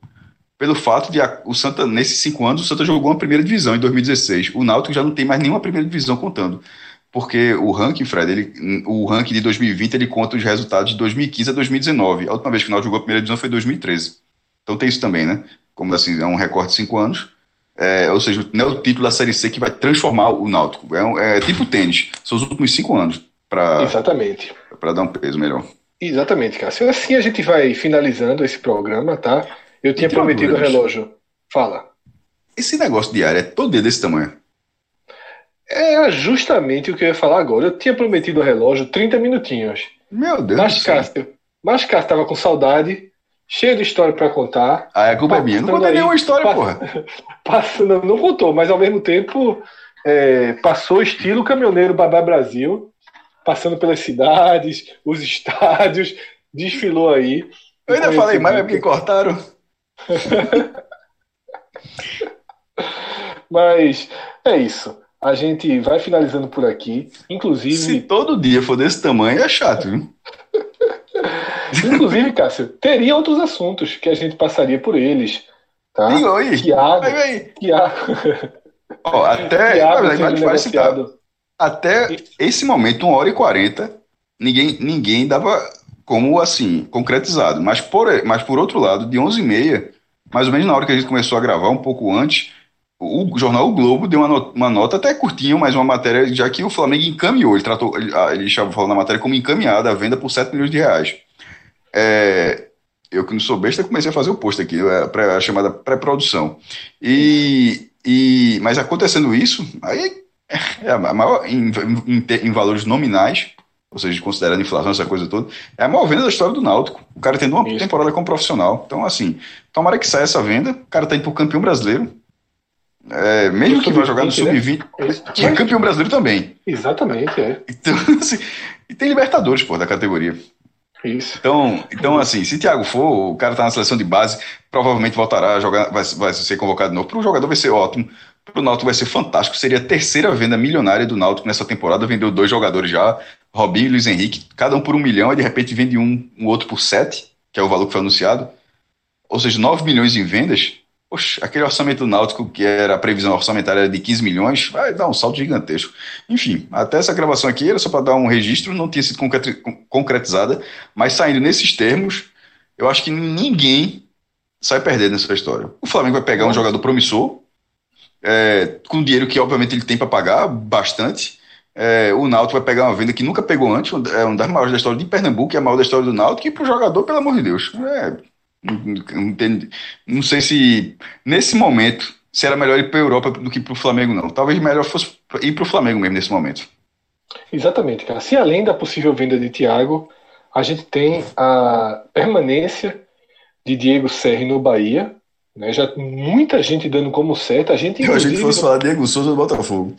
[0.57, 3.75] Pelo fato de a, o Santa, nesses cinco anos, o Santa jogou uma primeira divisão
[3.75, 4.51] em 2016.
[4.53, 6.61] O Náutico já não tem mais nenhuma primeira divisão contando
[7.13, 11.51] porque o ranking, Fred, ele, o ranking de 2020 ele conta os resultados de 2015
[11.51, 12.27] a 2019.
[12.27, 14.17] A última vez que o Náutico jogou a primeira divisão foi em 2013.
[14.63, 15.43] Então tem isso também, né?
[15.75, 17.29] Como assim, é um recorde de cinco anos.
[17.77, 20.87] É, ou seja, não é o título da Série C que vai transformar o Náutico.
[20.95, 22.09] É, é tipo tênis.
[22.23, 23.21] São os últimos cinco anos.
[23.47, 24.51] Pra, Exatamente.
[24.79, 25.63] Para dar um peso melhor.
[26.07, 26.89] Exatamente, Cássio.
[26.89, 29.45] Assim a gente vai finalizando esse programa, tá?
[29.81, 31.13] Eu tinha prometido o relógio.
[31.51, 31.89] Fala.
[32.57, 34.33] Esse negócio de área é todo dia desse tamanho.
[35.69, 37.65] É justamente o que eu ia falar agora.
[37.65, 39.81] Eu tinha prometido o relógio 30 minutinhos.
[40.11, 40.95] Meu Deus mas, do céu.
[40.95, 41.33] Cássio,
[41.63, 43.09] mas Cássio tava com saudade,
[43.47, 44.89] cheio de história para contar.
[44.93, 45.61] Ah, a culpa é minha.
[45.61, 46.79] Não contei nenhuma história, porra.
[47.43, 49.63] Passando, não contou, mas ao mesmo tempo
[50.05, 52.92] é, passou estilo caminhoneiro Babá Brasil,
[53.43, 56.15] passando pelas cidades, os estádios,
[56.53, 57.49] desfilou aí.
[57.87, 59.37] Eu ainda falei mais, é porque cortaram.
[63.49, 64.09] mas
[64.45, 64.97] é isso.
[65.21, 67.09] A gente vai finalizando por aqui.
[67.29, 67.75] Inclusive.
[67.75, 70.13] Se todo dia for desse tamanho, é chato, viu?
[71.93, 75.45] Inclusive, Cássio, teria outros assuntos que a gente passaria por eles.
[75.93, 76.09] Tá?
[76.09, 76.61] Diga aí.
[76.61, 77.05] Tiago.
[77.59, 78.17] Tiago.
[79.05, 79.73] Ó, até.
[79.73, 81.22] Tiago
[81.65, 83.91] até esse momento, 1 hora e 40,
[84.39, 85.61] ninguém, ninguém dava
[86.05, 87.61] como assim, concretizado.
[87.61, 89.91] Mas por, mas por outro lado, de 11 e meia,
[90.33, 92.51] mais ou menos na hora que a gente começou a gravar, um pouco antes,
[92.99, 96.49] o jornal o Globo deu uma nota, uma nota até curtinha, mas uma matéria, já
[96.49, 99.93] que o Flamengo encaminhou, ele tratou, ele, ah, ele falou na matéria como encaminhada a
[99.93, 101.15] venda por 7 milhões de reais.
[101.93, 102.69] É,
[103.11, 106.57] eu que não sou besta, comecei a fazer o post aqui, a, a chamada pré-produção.
[107.01, 111.71] E, e, mas acontecendo isso, aí é a maior, em,
[112.07, 113.51] em, em, valores nominais,
[113.89, 117.01] ou seja, considerando inflação, essa coisa toda, é a maior venda da história do Náutico.
[117.15, 117.79] O cara tendo uma isso.
[117.79, 118.83] temporada como profissional.
[118.85, 119.39] Então, assim,
[119.71, 122.11] tomara que saia essa venda, o cara tá indo pro campeão brasileiro,
[123.09, 125.33] é, mesmo que vá jogar no Sub-20, né?
[125.33, 126.55] que é campeão brasileiro também.
[126.65, 127.61] Exatamente, é.
[127.69, 128.39] Então, assim,
[128.89, 130.37] e tem Libertadores, pô, da categoria.
[131.03, 131.37] Isso.
[131.37, 134.41] Então, então assim, se Thiago for, o cara tá na seleção de base,
[134.71, 137.09] provavelmente voltará a jogar, vai, vai ser convocado de novo.
[137.09, 138.07] Para o jogador vai ser ótimo,
[138.45, 139.57] para o Náutico vai ser fantástico.
[139.57, 142.05] Seria a terceira venda milionária do Náutico nessa temporada.
[142.05, 143.19] Vendeu dois jogadores já,
[143.53, 146.47] Robinho e Luiz Henrique, cada um por um milhão, e de repente vende um, um
[146.47, 148.49] outro por sete, que é o valor que foi anunciado.
[149.29, 150.83] Ou seja, 9 milhões em vendas
[151.13, 155.13] Poxa, aquele orçamento náutico que era a previsão orçamentária de 15 milhões, vai dar um
[155.13, 155.93] salto gigantesco.
[156.27, 159.19] Enfim, até essa gravação aqui era só para dar um registro, não tinha sido
[159.87, 160.59] concretizada,
[160.95, 162.31] mas saindo nesses termos,
[162.75, 164.09] eu acho que ninguém
[164.59, 165.69] sai perdendo nessa história.
[165.79, 167.42] O Flamengo vai pegar um jogador promissor,
[168.23, 171.39] é, com dinheiro que obviamente ele tem para pagar bastante.
[171.75, 174.71] É, o Náutico vai pegar uma venda que nunca pegou antes, é uma das maiores
[174.71, 177.03] da história de Pernambuco, é a maior da história do Náutico, e para o jogador,
[177.03, 177.71] pelo amor de Deus.
[177.75, 178.15] É,
[180.07, 183.73] não sei se nesse momento se era melhor ir para a Europa do que para
[183.73, 184.29] o Flamengo, não.
[184.29, 186.67] Talvez melhor fosse ir para o Flamengo mesmo nesse momento.
[187.51, 188.19] Exatamente, cara.
[188.19, 190.09] Se além da possível venda de Thiago,
[190.53, 193.01] a gente tem a permanência
[193.65, 195.15] de Diego Serri no Bahia,
[195.55, 195.71] né?
[195.71, 197.71] Já muita gente dando como certo.
[197.71, 199.95] A gente, Eu achei que fosse falar Diego Souza do Botafogo.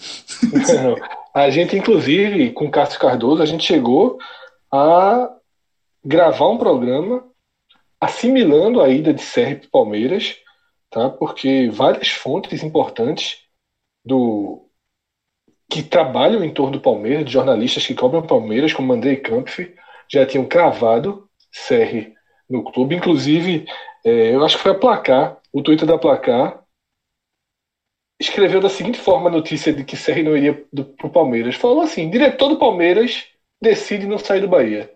[1.32, 4.18] a gente, inclusive, com Cássio Cardoso, a gente chegou
[4.70, 5.31] a
[6.05, 7.24] gravar um programa
[8.01, 10.36] assimilando a ida de Serri para Palmeiras,
[10.90, 11.09] tá?
[11.09, 13.39] Porque várias fontes importantes
[14.05, 14.68] do
[15.70, 19.74] que trabalham em torno do Palmeiras, de jornalistas que cobram Palmeiras, como Andrei Kampf,
[20.09, 22.12] já tinham cravado Serri
[22.48, 22.94] no clube.
[22.94, 23.66] Inclusive,
[24.05, 26.64] é, eu acho que foi a Placar, o Twitter da Placar,
[28.20, 30.52] escreveu da seguinte forma a notícia de que Serri não iria
[30.97, 31.55] para o Palmeiras.
[31.55, 33.24] Falou assim: diretor do Palmeiras
[33.62, 34.93] decide não sair do Bahia.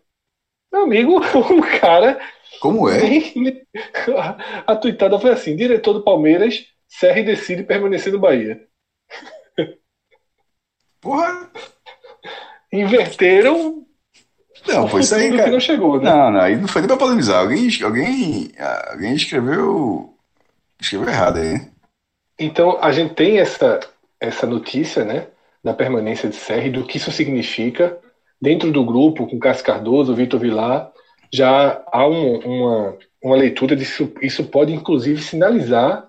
[0.72, 2.20] Meu amigo, o cara.
[2.60, 2.98] Como é?
[4.66, 8.60] A tuitada foi assim: diretor do Palmeiras, Serri decide permanecer no Bahia.
[11.01, 11.52] Porra!
[12.72, 13.86] Inverteram.
[14.66, 15.52] Não, foi isso aí, cara.
[15.52, 16.10] Não chegou, né?
[16.10, 17.43] Não, não, aí não foi nem pra polemizar.
[17.43, 18.51] Alguém, alguém,
[18.90, 20.18] alguém escreveu.
[20.81, 21.61] Escreveu errado aí.
[22.39, 23.81] Então, a gente tem essa,
[24.21, 25.29] essa notícia, né?
[25.63, 27.99] Da permanência de Serri, do que isso significa.
[28.41, 30.93] Dentro do grupo, com Cássio Cardoso, Vitor Vilar,
[31.33, 34.13] já há um, uma, uma leitura disso.
[34.23, 36.09] Isso pode, inclusive, sinalizar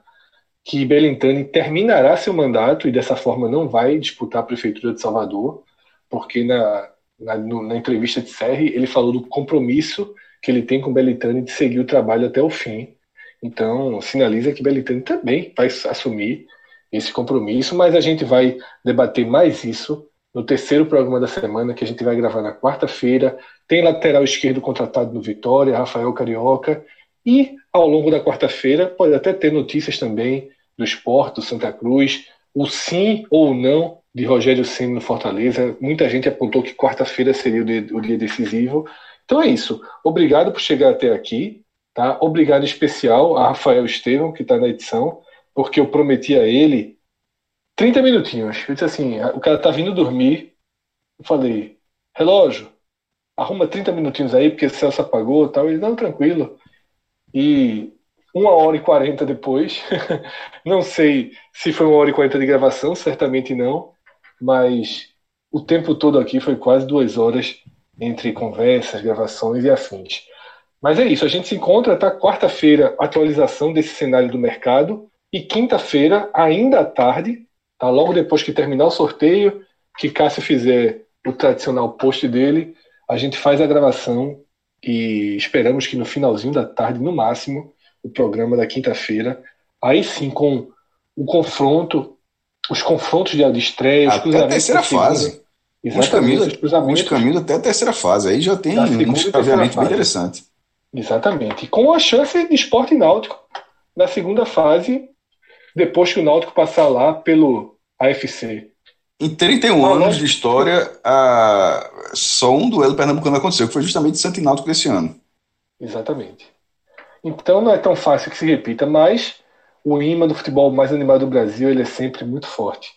[0.64, 5.64] que Belintani terminará seu mandato e dessa forma não vai disputar a prefeitura de Salvador,
[6.08, 6.90] porque na,
[7.20, 11.52] na, na entrevista de Serri ele falou do compromisso que ele tem com Belintani de
[11.52, 12.96] seguir o trabalho até o fim.
[13.42, 16.46] Então sinaliza que Belintani também vai assumir
[16.92, 21.84] esse compromisso, mas a gente vai debater mais isso no terceiro programa da semana, que
[21.84, 23.38] a gente vai gravar na quarta-feira.
[23.68, 26.84] Tem lateral esquerdo contratado no Vitória, Rafael Carioca,
[27.26, 32.26] e ao longo da quarta-feira pode até ter notícias também do esporte, do Santa Cruz,
[32.54, 35.78] o sim ou não de Rogério Ceni no Fortaleza.
[35.80, 38.88] Muita gente apontou que quarta-feira seria o dia, decisivo.
[39.26, 39.82] Então é isso.
[40.04, 41.62] Obrigado por chegar até aqui.
[41.94, 42.18] Tá?
[42.22, 45.22] Obrigado especial a Rafael Estevam, que está na edição,
[45.54, 47.00] porque eu prometi a ele
[47.76, 48.58] 30 minutinhos.
[48.68, 50.56] Eu disse assim: o cara tá vindo dormir.
[51.20, 51.80] Eu falei,
[52.16, 52.72] relógio,
[53.38, 55.70] arruma 30 minutinhos aí, porque o Celso apagou e tal.
[55.70, 56.58] Ele, não, tranquilo.
[57.34, 57.94] E
[58.34, 59.82] uma hora e quarenta depois,
[60.66, 63.94] não sei se foi uma hora e quarenta de gravação, certamente não,
[64.42, 65.10] mas
[65.52, 67.62] o tempo todo aqui foi quase duas horas
[68.00, 70.24] entre conversas, gravações e afins.
[70.82, 72.10] Mas é isso, a gente se encontra, tá?
[72.12, 77.46] Quarta-feira, atualização desse cenário do mercado, e quinta-feira, ainda à tarde,
[77.78, 77.90] tá?
[77.90, 79.62] Logo depois que terminar o sorteio,
[79.98, 82.74] que Cássio fizer o tradicional post dele,
[83.10, 84.40] a gente faz a gravação
[84.84, 89.42] e esperamos que no finalzinho da tarde, no máximo, o programa da quinta-feira.
[89.84, 90.70] Aí sim, com
[91.16, 92.18] o confronto,
[92.70, 94.70] os confrontos de estreia, os até cruzamentos.
[94.70, 95.42] A terceira fase.
[95.84, 96.62] Exatamente.
[96.62, 98.30] Os caminhos, os caminhos até a terceira fase.
[98.30, 100.44] Aí já tem um chaveamento bem interessante.
[100.94, 101.68] Exatamente.
[101.68, 103.38] Com a chance de esporte náutico
[103.96, 105.10] na segunda fase,
[105.76, 108.72] depois que o Náutico passar lá pelo AFC.
[109.20, 111.90] Em 31 ah, anos de história, a...
[112.14, 115.20] só um duelo pernambucano aconteceu, que foi justamente Santo Náutico desse ano.
[115.80, 116.48] Exatamente.
[117.24, 119.36] Então não é tão fácil que se repita, mas
[119.84, 122.94] o imã do futebol mais animado do Brasil ele é sempre muito forte.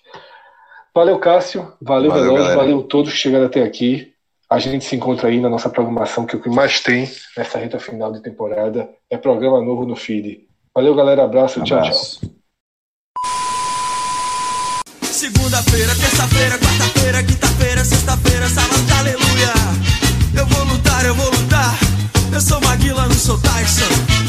[0.94, 1.72] Valeu, Cássio.
[1.80, 2.34] Valeu, valeu.
[2.34, 2.56] Galera.
[2.56, 4.11] Valeu todos que chegaram até aqui.
[4.52, 7.78] A gente se encontra aí na nossa programação, que o que mais tem nessa reta
[7.78, 10.40] final de temporada é programa novo no feed.
[10.74, 11.24] Valeu, galera.
[11.24, 11.58] Abraço.
[11.58, 12.20] Um tchau, abraço.
[12.20, 12.30] tchau.
[15.04, 19.54] Segunda-feira, terça-feira, quarta-feira, quinta-feira, sexta-feira, sábado, aleluia.
[20.38, 21.78] Eu vou lutar, eu vou lutar.
[22.30, 24.21] Eu sou Maguila, não sou Tyson.